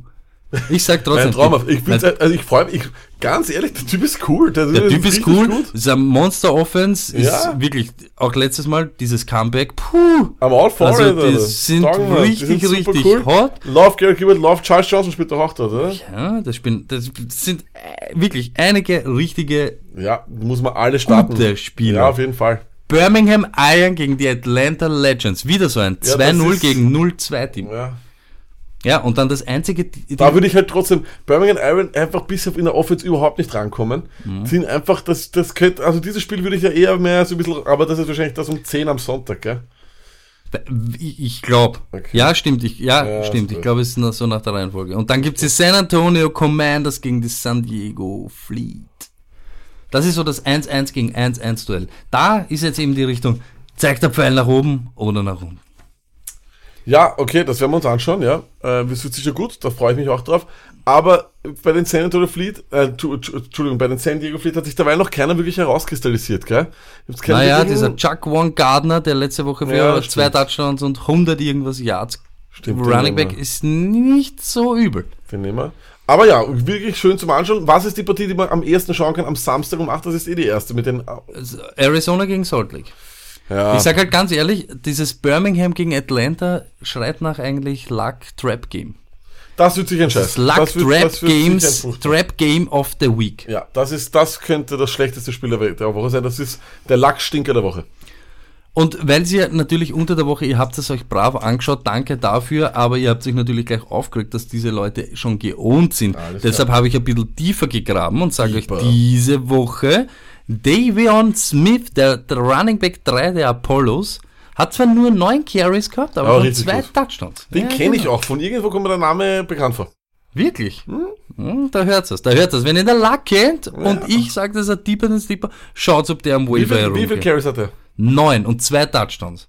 [0.70, 1.32] Ich sag trotzdem.
[1.32, 1.68] Traumhaft.
[1.70, 2.84] Ich, find's, also ich freue mich, ich,
[3.20, 4.52] ganz ehrlich, der Typ ist cool.
[4.52, 5.48] Der, der Typ ist richtig cool.
[5.48, 5.72] Gut.
[5.74, 7.16] Ist ein Monster Offense.
[7.18, 7.56] Ist Ja.
[7.60, 9.76] wirklich, auch letztes Mal, dieses Comeback.
[9.76, 9.98] Puh.
[10.40, 13.26] I'm all for Also, it, die sind Sagen wir, die richtig, sind richtig cool.
[13.26, 13.52] hot.
[13.66, 15.92] Love Gary Gilbert, Love Charles Johnson spielt doch auch dort, oder?
[16.14, 21.34] Ja, das, bin, das sind äh, wirklich einige richtige Ja, muss man alle starten.
[21.34, 22.00] gute Spieler.
[22.02, 22.62] Ja, auf jeden Fall.
[22.88, 25.46] Birmingham Iron gegen die Atlanta Legends.
[25.46, 27.68] Wieder so ein Ja, 2-0 das ist- gegen 0-2 Team.
[27.70, 27.98] Ja.
[28.88, 32.58] Ja, und dann das einzige, Da würde ich halt trotzdem Birmingham Iron einfach bis auf
[32.58, 34.04] in der Offense überhaupt nicht rankommen.
[34.24, 34.46] Mhm.
[34.46, 37.38] Sind einfach, das, das könnte, also dieses Spiel würde ich ja eher mehr so ein
[37.38, 39.62] bisschen, aber das ist wahrscheinlich das um 10 am Sonntag, gell?
[40.98, 41.80] Ich, glaube.
[41.92, 42.16] Okay.
[42.16, 42.64] Ja, stimmt.
[42.64, 43.52] Ich, ja, Ja, stimmt.
[43.52, 44.96] Ich glaube, es ist so nach der Reihenfolge.
[44.96, 48.86] Und dann gibt's die San Antonio Commanders gegen die San Diego Fleet.
[49.92, 51.88] Das ist so das 1-1 gegen 1-1 Duell.
[52.12, 53.42] Da ist jetzt eben die Richtung,
[53.76, 55.60] zeigt der Pfeil nach oben oder nach unten.
[56.88, 58.38] Ja, okay, das werden wir uns anschauen, ja.
[58.64, 60.48] Äh, das wird sicher gut, da freue ich mich auch drauf.
[60.86, 64.76] Aber bei den San Antonio Fleet, äh, Entschuldigung, bei den San Diego Fleet hat sich
[64.76, 66.68] dabei noch keiner wirklich herauskristallisiert, gell?
[67.28, 70.30] Naja, dieser Chuck One Gardner, der letzte Woche für Ja, zwei.
[70.30, 75.06] Touchdowns und 100 irgendwas Yards Stimmt, Running Back ist nicht so übel.
[75.30, 75.74] Den nehmen wir.
[76.08, 77.68] Aber ja, wirklich schön zum Anschauen.
[77.68, 79.26] Was ist die Partie, die man am ersten schauen kann?
[79.26, 81.04] Am Samstag um 8, das ist eh die erste mit den.
[81.06, 82.92] Also Arizona gegen Salt Lake.
[83.50, 88.70] Ja, Ich sag halt ganz ehrlich, dieses Birmingham gegen Atlanta schreit nach eigentlich Luck Trap
[88.70, 88.96] Game.
[89.56, 90.28] das wird sich entscheiden.
[90.28, 91.88] Das Luck Das wird- Trap das Games.
[92.02, 93.48] Trap Game of the Week.
[93.50, 96.24] Ja, das ist, das könnte das schlechteste Spiel der Welt- der Woche sein.
[96.24, 97.86] Das ist der Lackstinker der Woche.
[98.74, 102.76] Und weil sie natürlich unter der Woche, ihr habt es euch brav angeschaut, danke dafür,
[102.76, 106.16] aber ihr habt sich natürlich gleich aufgeregt, dass diese Leute schon geohnt sind.
[106.16, 110.06] Alles Deshalb habe ich ein bisschen tiefer gegraben und sage euch diese Woche,
[110.48, 114.20] Davion Smith, der, der Running Back 3 der Apollos,
[114.56, 116.94] hat zwar nur neun Carries gehabt, aber, Aber richtig zwei gut.
[116.94, 117.48] Touchdowns.
[117.50, 118.16] Den Ja, kenne ich genau.
[118.16, 118.24] auch.
[118.24, 119.92] Von irgendwo kommt mir der Name bekannt vor.
[120.34, 120.84] Wirklich?
[121.36, 122.64] Hm, da hört's es, da hört's es.
[122.64, 126.10] Wenn ihr den Luck kennt und ich sage, das ist ein Deeper den Sleeper, schaut,
[126.10, 127.22] ob der am Waiver viel, wie viel herumgeht.
[127.24, 127.70] Carries hat er?
[127.98, 129.48] Neun und zwei Touchdowns.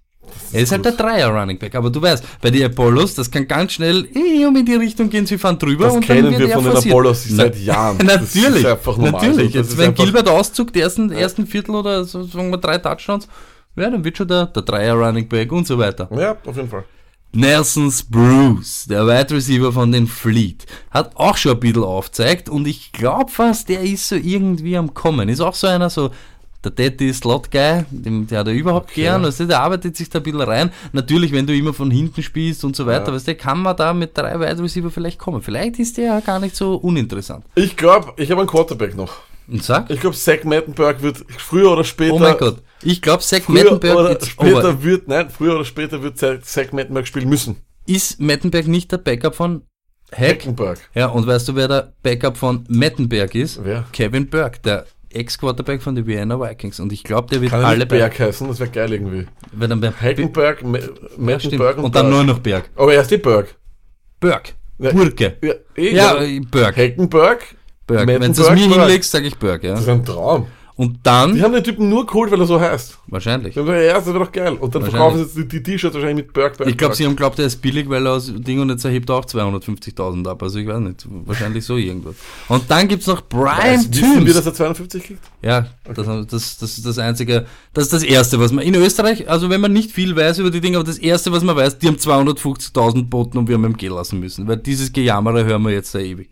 [0.52, 3.46] Er ist halt der Dreier Running Back, aber du weißt, bei den Apollos, das kann
[3.46, 6.38] ganz schnell eh um in die Richtung gehen, sie fahren drüber Das und kennen dann
[6.40, 6.76] wir von den.
[6.76, 7.98] Apollos seit Jahren.
[8.04, 9.54] Natürlich, natürlich.
[9.54, 13.28] Jetzt, wenn Gilbert auszug, die ersten, ersten Viertel oder so, sagen wir drei Touchdowns,
[13.76, 16.08] ja, dann wird schon der, der Dreier Running Back und so weiter.
[16.16, 16.84] Ja, auf jeden Fall.
[17.32, 22.66] Nelson's Bruce, der Wide Receiver von den Fleet, hat auch schon ein bisschen aufgezeigt und
[22.66, 25.28] ich glaube fast, der ist so irgendwie am Kommen.
[25.28, 26.10] Ist auch so einer, so
[26.64, 30.10] der Daddy Slot Guy, dem, der hat er überhaupt gern, weißt du, der arbeitet sich
[30.10, 30.70] da ein bisschen rein.
[30.92, 33.14] Natürlich, wenn du immer von hinten spielst und so weiter, Ja.
[33.14, 35.40] weißt du, kann man da mit drei Wide Receiver vielleicht kommen.
[35.40, 37.44] Vielleicht ist der ja gar nicht so uninteressant.
[37.54, 39.12] Ich glaube, ich habe einen Quarterback noch.
[39.46, 39.88] Und sag?
[39.90, 42.12] Ich glaube, Zach Mettenberg wird früher oder später.
[42.14, 42.58] Oh mein Gott.
[42.82, 44.82] Ich glaube, Zach Früher Mettenberg oder später over.
[44.82, 47.56] wird, nein, früher oder später wird Zach Zach Mettenberg spielen müssen.
[47.86, 49.62] Ist Mettenberg nicht der Backup von
[50.12, 50.18] Hack?
[50.20, 50.78] Heckenberg.
[50.94, 53.60] Ja, und weißt du, wer der Backup von Mettenberg ist?
[53.64, 53.84] Wer?
[53.92, 56.80] Kevin Burke, der Ex-Quarterback von den Vienna Vikings.
[56.80, 59.26] Und ich glaube, der wird Kann alle Berg heißen, das wäre geil irgendwie.
[59.52, 60.62] Weil dann Heckenberg.
[61.16, 62.14] Mettenberg Und dann Berg.
[62.14, 62.70] nur noch Berg.
[62.76, 63.54] Aber erst die Berg.
[64.20, 64.52] Burke.
[64.78, 65.36] Ja, Burke.
[65.42, 66.22] Ja, eh, Ja, ja.
[66.22, 66.76] äh, Burke.
[66.76, 67.44] Heckenberg.
[67.86, 68.06] Burke.
[68.06, 69.72] Wenn du es mir hinlegst, sage ich Burke, ja.
[69.74, 70.46] Das ist ein Traum.
[70.78, 72.98] Und Die dann, haben den Typen nur geholt, weil er so heißt.
[73.08, 73.54] wahrscheinlich.
[73.54, 74.52] Die haben gesagt, ja, das wäre doch geil.
[74.60, 77.16] Und dann verkaufen sie jetzt die- die T-Shirts wahrscheinlich mit Berg, Ich glaube, sie haben
[77.16, 80.40] glaubt, er ist billig, weil er aus Ding und jetzt erhebt er auch 250.000 ab.
[80.40, 82.14] Also ich weiß nicht, wahrscheinlich so irgendwas.
[82.46, 84.34] Und dann gibt's noch Brian Weiß, wissen wir, Toombs.
[84.34, 85.20] dass er 52 kriegt?
[85.42, 89.28] Ja, das, das, das ist das Einzige, das ist das Erste, was man in Österreich,
[89.28, 91.78] also wenn man nicht viel weiß über die Dinge, aber das Erste, was man weiß,
[91.80, 95.72] die haben 250.000 boten und wir haben gehen lassen müssen, weil dieses Gejammere hören wir
[95.72, 96.30] jetzt da ewig.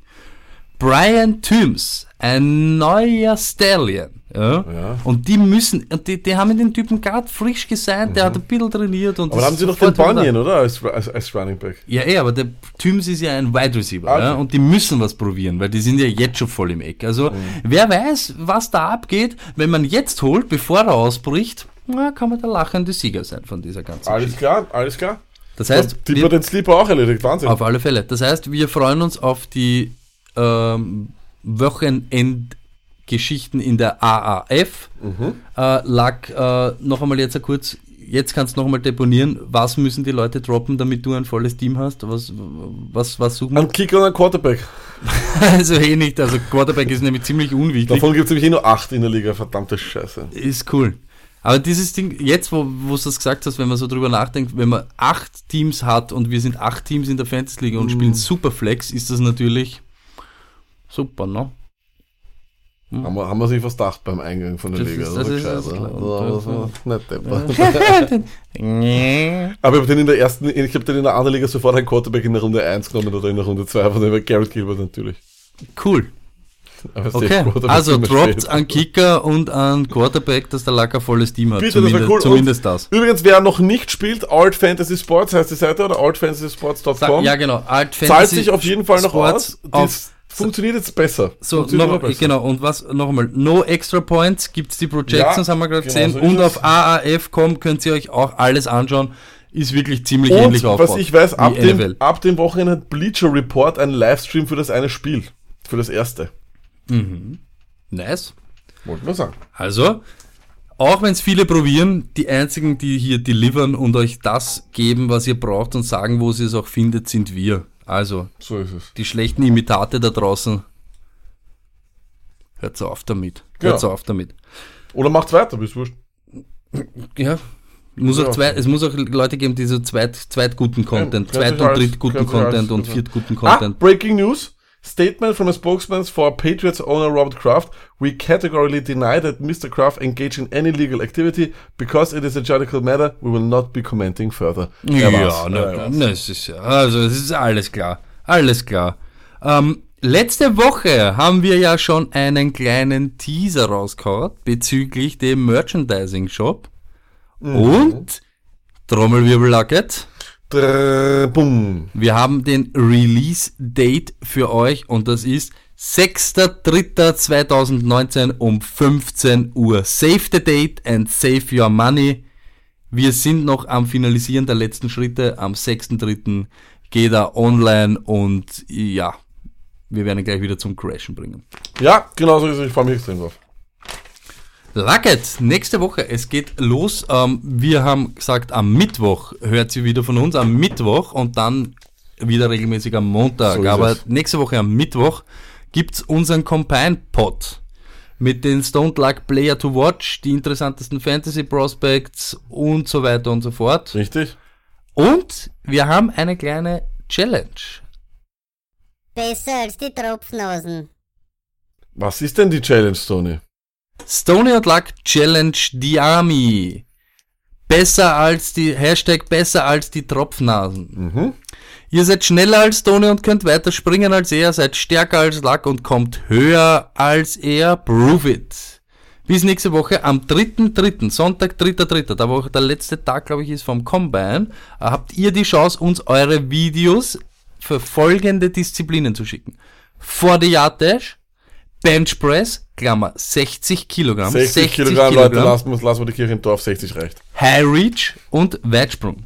[0.78, 4.98] Brian Toombs, ein neuer Stallion, ja, Ja.
[5.04, 8.42] und die müssen, und die, die haben den Typen gerade frisch gesigned, der hat ein
[8.42, 9.94] bisschen trainiert und Aber haben sie noch den.
[9.94, 10.56] Bunyan, oder?
[10.56, 11.76] Als, als, als Running Back.
[11.86, 14.22] Ja, eh, aber der Tüms ist ja ein Wide Receiver, Okay.
[14.22, 17.04] ja, und die müssen was probieren, weil die sind ja jetzt schon voll im Eck.
[17.04, 17.36] Also, Mhm.
[17.64, 22.40] wer weiß, was da abgeht, wenn man jetzt holt, bevor er ausbricht, na, kann man
[22.40, 24.38] der lachende Sieger sein von dieser ganzen Alles Geschichte.
[24.40, 25.20] klar, alles klar.
[25.56, 27.48] Das heißt, die wir, den Sleeper auch erledigt, Wahnsinn.
[27.48, 28.02] auf alle Fälle.
[28.02, 29.92] Das heißt, wir freuen uns auf die
[30.36, 31.08] ähm,
[31.42, 34.88] Wochenendgeschichten in der AAF.
[35.02, 35.34] Mhm.
[35.56, 40.04] Äh, lag äh, noch einmal jetzt kurz, jetzt kannst du noch einmal deponieren, was müssen
[40.04, 42.08] die Leute droppen, damit du ein volles Team hast?
[42.08, 42.32] Was,
[42.92, 43.60] was, was suchen wir?
[43.60, 44.60] Ein Kicker und ein Quarterback.
[45.38, 47.88] Also eh nicht, also Quarterback ist nämlich ziemlich unwichtig.
[47.88, 50.28] Davon gibt es nämlich eh nur 8 in der Liga, verdammte Scheiße.
[50.32, 50.94] Ist cool.
[51.42, 54.56] Aber dieses Ding, jetzt wo wo du das gesagt hast, wenn man so drüber nachdenkt,
[54.56, 57.92] wenn man acht Teams hat und wir sind acht Teams in der Fantasy League und
[57.92, 59.82] spielen Superflex, ist das natürlich
[60.88, 61.50] super, ne?
[62.92, 65.02] Haben, wir, haben wir sich was gedacht beim Eingang von der Das Liga.
[65.08, 65.64] ist- Das das ist ist- das?
[65.66, 67.50] Das war nicht deppert.
[69.62, 71.74] Aber ich habe den in der ersten, ich habe den in der anderen Liga sofort
[71.76, 74.20] einen Quarterback in der Runde 1 genommen oder in der Runde 2, von dem war
[74.20, 75.16] Garrett Gilbert natürlich.
[75.84, 76.06] Cool.
[76.94, 77.44] Okay.
[77.66, 81.60] Also droppt an Kicker und an Quarterback, dass der Lacker volles Team hat.
[81.60, 82.20] Bitte, das zumindest cool.
[82.20, 82.86] zumindest das.
[82.92, 87.24] Übrigens, wer noch nicht spielt, Alt Fantasy Sports heißt die Seite oder altfantasysports.com.
[87.24, 87.62] Ja, genau.
[87.66, 89.72] Alt Zahlt Fantasy sich auf jeden Fall noch Sports aus.
[89.72, 91.32] auf Das funktioniert jetzt besser.
[91.40, 92.18] So, noch, besser.
[92.18, 95.86] genau, und was noch einmal, no extra points gibt's die Projections, Ja, haben wir gerade
[95.86, 96.42] genau gesehen, so und es.
[96.42, 99.12] auf AAF.com könnt ihr euch auch alles anschauen,
[99.52, 100.96] ist wirklich ziemlich Und ähnlich aufgebaut.
[100.96, 101.96] was ich weiß, ab dem, NFL.
[101.98, 105.24] ab dem Wochenende hat Bleacher Report einen Livestream für das eine Spiel.
[105.68, 106.30] Für das erste.
[107.90, 108.34] Nice.
[108.84, 109.34] Wollte nur sagen.
[109.52, 110.02] Also,
[110.78, 115.26] auch wenn es viele probieren, die einzigen, die hier delivern und euch das geben, was
[115.26, 117.66] ihr braucht und sagen, wo ihr es auch findet, sind wir.
[117.86, 118.92] Also, So ist es.
[118.96, 120.62] die schlechten Imitate da draußen,
[122.58, 123.44] hört auf damit.
[123.60, 123.88] Hört Ja.
[123.88, 124.34] auf damit.
[124.92, 125.94] Oder macht's weiter, bis wurscht.
[127.16, 127.38] Ja.
[127.94, 128.26] Muss Ja.
[128.26, 131.66] auch zwei, es muss auch Leute geben, die so zweit, zweitguten Content, könnt zweit- und
[131.66, 133.78] alles- drittguten könnt sich alles- Content und viertguten Ah, Content.
[133.78, 134.55] Breaking News.
[134.86, 137.70] Statement from a spokesman for Patriots owner Robert Kraft.
[137.98, 139.68] We categorically deny that Mr.
[139.68, 141.52] Kraft engaged in any legal activity.
[141.76, 144.68] Because it is a judicial matter, we will not be commenting further.
[144.88, 145.96] Er Ja, Er war's.
[145.96, 147.98] na, es ist ja, also es ist alles klar.
[148.24, 148.96] Alles klar.
[149.42, 156.68] Ähm, letzte Woche haben wir ja schon einen kleinen Teaser rausgehauen bezüglich dem Merchandising-Shop.
[157.40, 157.56] Mhm.
[157.56, 158.20] Und,
[158.86, 160.06] Trommelwirbel-Lacket, Drrr,
[160.48, 161.90] bumm.
[161.94, 169.84] wir haben den Release-Date für euch und das ist 6.3.2019 um 15 Uhr.
[169.84, 172.24] Save the date and save your money.
[172.90, 175.38] Wir sind noch am Finalisieren der letzten Schritte.
[175.38, 176.46] Am 6.3.
[176.90, 179.14] geht er online und ja,
[179.90, 181.44] wir werden ihn gleich wieder zum Crashen bringen.
[181.80, 182.68] Ja, genau so ist es.
[182.68, 183.38] Ich freue mich extrem drauf.
[184.76, 187.06] Lucket, nächste Woche, es geht los.
[187.08, 191.74] Ähm, wir haben gesagt, am Mittwoch hört sie wieder von uns, am Mittwoch und dann
[192.18, 193.62] wieder regelmäßig am Montag.
[193.62, 194.06] So Aber es.
[194.06, 195.24] nächste Woche am Mittwoch
[195.72, 197.62] gibt's unseren Combine-Pod
[198.18, 203.42] mit den Stone Luck Player to Watch, die interessantesten Fantasy Prospects und so weiter und
[203.42, 203.94] so fort.
[203.94, 204.36] Richtig?
[204.94, 207.48] Und wir haben eine kleine Challenge.
[209.14, 210.90] Besser als die Tropfnasen.
[211.94, 213.38] Was ist denn die Challenge, Tony?
[214.06, 216.86] Stony und Luck Challenge the Army.
[217.68, 220.88] Besser als die, Hashtag besser als die Tropfnasen.
[220.92, 221.32] Mhm.
[221.90, 225.66] Ihr seid schneller als Tony und könnt weiter springen als er, seid stärker als Luck
[225.66, 227.76] und kommt höher als er.
[227.76, 228.76] Prove it.
[229.26, 233.62] Bis nächste Woche am 3.3., Sonntag 3.3., da wo der letzte Tag, glaube ich, ist
[233.62, 237.18] vom Combine, habt ihr die Chance, uns eure Videos
[237.58, 239.56] für folgende Disziplinen zu schicken.
[239.98, 241.18] 40 Yard Dash,
[241.82, 246.42] Bench Press, Klammer, 60 Kilogramm, 60, Kilogramm, Leute, lassen wir, lassen wir die Kirche im
[246.42, 247.18] Dorf, 60 reicht.
[247.40, 249.24] High Reach und Weitsprung.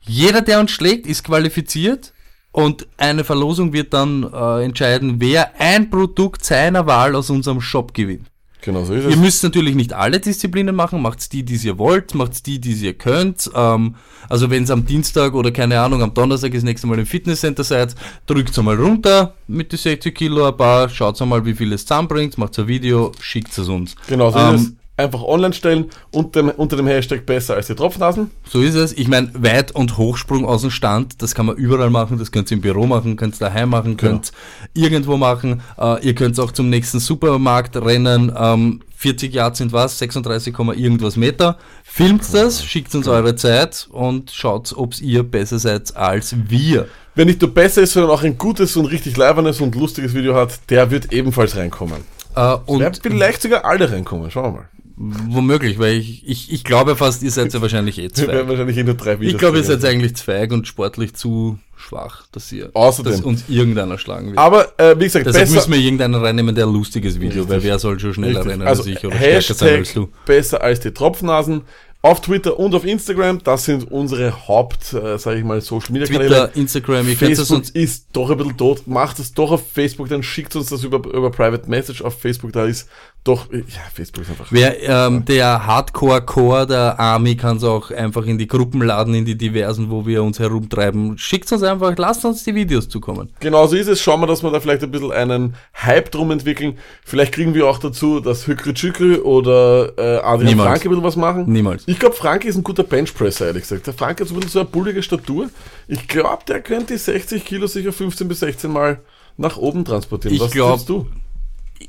[0.00, 2.12] Jeder, der uns schlägt, ist qualifiziert
[2.52, 7.92] und eine Verlosung wird dann äh, entscheiden, wer ein Produkt seiner Wahl aus unserem Shop
[7.92, 8.26] gewinnt.
[8.62, 9.16] Genau so ist Ihr es.
[9.16, 12.94] müsst natürlich nicht alle Disziplinen machen, macht's die, die ihr wollt, macht's die, die ihr
[12.94, 13.50] könnt.
[13.54, 13.94] Ähm,
[14.28, 17.64] also wenn es am Dienstag oder keine Ahnung, am Donnerstag das nächste Mal im Fitnesscenter
[17.64, 17.94] seid,
[18.26, 22.36] drückt's einmal runter mit die 60 Kilo ein paar, schaut einmal, wie viel es zusammenbringt,
[22.36, 23.94] macht ein Video, schickt es uns.
[24.08, 24.72] Genau so Ähm, ist es.
[24.98, 28.32] Einfach online stellen unter dem, unter dem Hashtag besser als die Tropfnasen.
[28.48, 28.92] So ist es.
[28.92, 32.18] Ich meine, Weit- und Hochsprung aus dem Stand, das kann man überall machen.
[32.18, 34.32] Das könnt ihr im Büro machen, könnt ihr daheim machen, könnt
[34.74, 35.62] irgendwo machen.
[35.78, 38.32] Äh, ihr könnt auch zum nächsten Supermarkt rennen.
[38.36, 41.56] Ähm, 40 Yards sind was, 36, Komma irgendwas Meter.
[41.84, 46.88] Filmt das, schickt uns eure Zeit und schaut, ob ihr besser seid als wir.
[47.14, 50.34] Wer nicht nur besser ist, sondern auch ein gutes und richtig leibernes und lustiges Video
[50.34, 51.98] hat, der wird ebenfalls reinkommen.
[52.34, 54.32] Äh, und vielleicht sogar alle reinkommen.
[54.32, 54.68] Schauen wir mal.
[54.98, 58.76] Womöglich, weil ich, ich, ich glaube fast, ihr seid ja wahrscheinlich eh Wir werden wahrscheinlich
[58.76, 62.50] eh nur drei Videos Ich glaube, ihr seid eigentlich zweig und sportlich zu schwach, dass
[62.50, 63.12] ihr Außerdem.
[63.12, 64.38] dass uns irgendeiner schlagen wird.
[64.38, 67.50] Aber äh, wie gesagt, Deshalb besser, müssen wir irgendeinen reinnehmen, der ein lustiges Video, Richtig.
[67.50, 68.52] weil wer soll schon schneller Richtig.
[68.52, 70.08] rennen also als ich oder stärker sein als Hashtag du.
[70.26, 71.62] besser als die Tropfnasen.
[72.00, 76.06] Auf Twitter und auf Instagram, das sind unsere Haupt, äh, sage ich mal, Social Media
[76.06, 76.28] Kanäle.
[76.28, 77.70] Twitter, Instagram, es Facebook uns.
[77.70, 78.86] ist doch ein bisschen tot.
[78.86, 82.52] Macht es doch auf Facebook, dann schickt uns das über, über Private Message auf Facebook.
[82.52, 82.88] Da ist
[83.28, 83.60] doch, ja,
[83.92, 84.46] Facebook ist einfach.
[84.50, 89.26] Wer ähm, der Hardcore-Core der Army kann es auch einfach in die Gruppen laden, in
[89.26, 91.18] die diversen, wo wir uns herumtreiben.
[91.18, 93.30] Schickt uns einfach, lasst uns die Videos zukommen.
[93.40, 94.00] Genau so ist es.
[94.00, 96.78] Schauen wir, dass wir da vielleicht ein bisschen einen Hype drum entwickeln.
[97.04, 100.70] Vielleicht kriegen wir auch dazu, dass Hückri Tschückri oder äh, Adrian Niemals.
[100.70, 101.52] Franke ein bisschen was machen.
[101.52, 101.82] Niemals.
[101.86, 103.86] Ich glaube, Franke ist ein guter Benchpresser, ehrlich gesagt.
[103.86, 105.50] Der Franke hat so ein bisschen so eine bullige Statur.
[105.86, 109.00] Ich glaube, der könnte die 60 Kilo sicher 15 bis 16 Mal
[109.36, 110.34] nach oben transportieren.
[110.34, 111.06] Ich was glaub- du?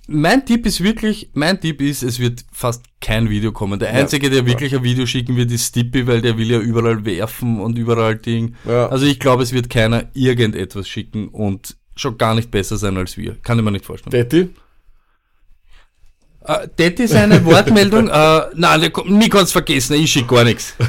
[0.07, 3.79] Mein Tipp ist wirklich, mein Tipp ist, es wird fast kein Video kommen.
[3.79, 7.05] Der Einzige, der wirklich ein Video schicken wird, ist Stippy, weil der will ja überall
[7.05, 8.55] werfen und überall Ding.
[8.65, 8.87] Ja.
[8.87, 13.17] Also ich glaube, es wird keiner irgendetwas schicken und schon gar nicht besser sein als
[13.17, 13.35] wir.
[13.43, 14.11] Kann ich mir nicht vorstellen.
[14.11, 14.49] Detti?
[16.49, 18.07] Äh, das ist eine Wortmeldung.
[18.07, 20.73] äh, nein, mich kannst vergessen, ich schicke gar nichts.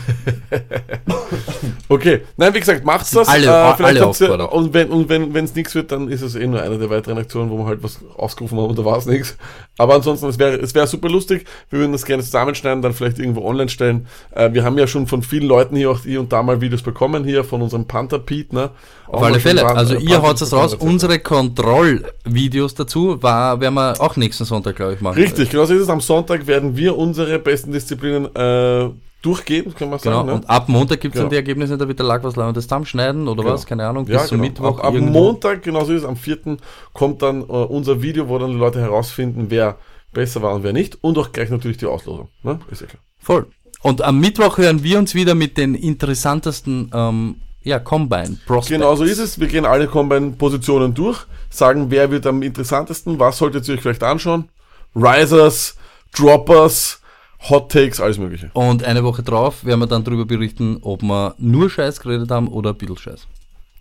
[1.88, 3.26] Okay, nein, wie gesagt, macht's das.
[3.28, 6.62] alle- vielleicht alle und wenn und wenn wenn's nichts wird, dann ist es eh nur
[6.62, 9.36] eine der weiteren Aktionen, wo wir halt was ausgerufen haben und da war's nichts.
[9.80, 11.46] Aber ansonsten, es wäre es wäre super lustig.
[11.70, 14.06] Wir würden das gerne zusammenschneiden, dann vielleicht irgendwo online stellen.
[14.30, 16.82] Äh, wir haben ja schon von vielen Leuten hier auch hier und da mal Videos
[16.82, 18.72] bekommen hier von unserem Panther Pete, ne?
[19.06, 19.64] Auf alle Fälle.
[19.64, 20.74] Also ihr haut es raus.
[20.74, 25.14] Unsere Kontrollvideos dazu war, werden wir auch nächsten Sonntag, glaube ich, machen.
[25.14, 25.88] Richtig, genau so ist es.
[25.88, 28.90] Am Sonntag werden wir unsere besten Disziplinen äh,
[29.22, 30.16] durchgehen, kann man Genau.
[30.16, 30.26] sagen.
[30.28, 30.34] ne?
[30.34, 31.24] Und ab Montag gibt es Genau.
[31.24, 33.54] dann die Ergebnisse, da wird der Lack was und das zusammenschneiden oder Genau.
[33.54, 34.48] was, keine Ahnung, bis Ja, zum genau.
[34.48, 34.78] Mittwoch.
[34.80, 34.94] Ab, ab.
[34.94, 36.56] Montag, genau so ist es, am 4.
[36.92, 39.76] kommt dann äh, unser Video, wo dann die Leute herausfinden, wer
[40.12, 40.98] besser war und wer nicht.
[41.02, 42.28] Und auch gleich natürlich die Auslosung.
[42.42, 42.58] Ne?
[42.70, 43.02] Ist ja klar.
[43.18, 43.46] Voll.
[43.82, 48.68] Und am Mittwoch hören wir uns wieder mit den interessantesten ähm, ja, Combine, Prospects.
[48.68, 49.38] Genau so ist es.
[49.38, 54.02] Wir gehen alle Combine-Positionen durch, sagen, wer wird am interessantesten, was solltet ihr euch vielleicht
[54.02, 54.48] anschauen.
[54.94, 55.76] Risers,
[56.16, 56.99] Droppers,
[57.48, 58.50] Hot Takes, alles mögliche.
[58.52, 62.48] Und eine Woche drauf werden wir dann darüber berichten, ob wir nur Scheiß geredet haben
[62.48, 63.26] oder ein bisschen Scheiß.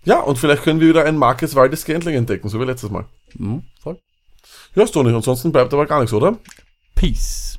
[0.05, 3.05] Ja, und vielleicht können wir wieder ein Marcus Waldes Scantling entdecken, so wie letztes Mal.
[3.36, 3.99] Mhm, voll.
[4.76, 6.38] Ja, Toni, ansonsten bleibt aber gar nichts, oder?
[6.95, 7.59] Peace.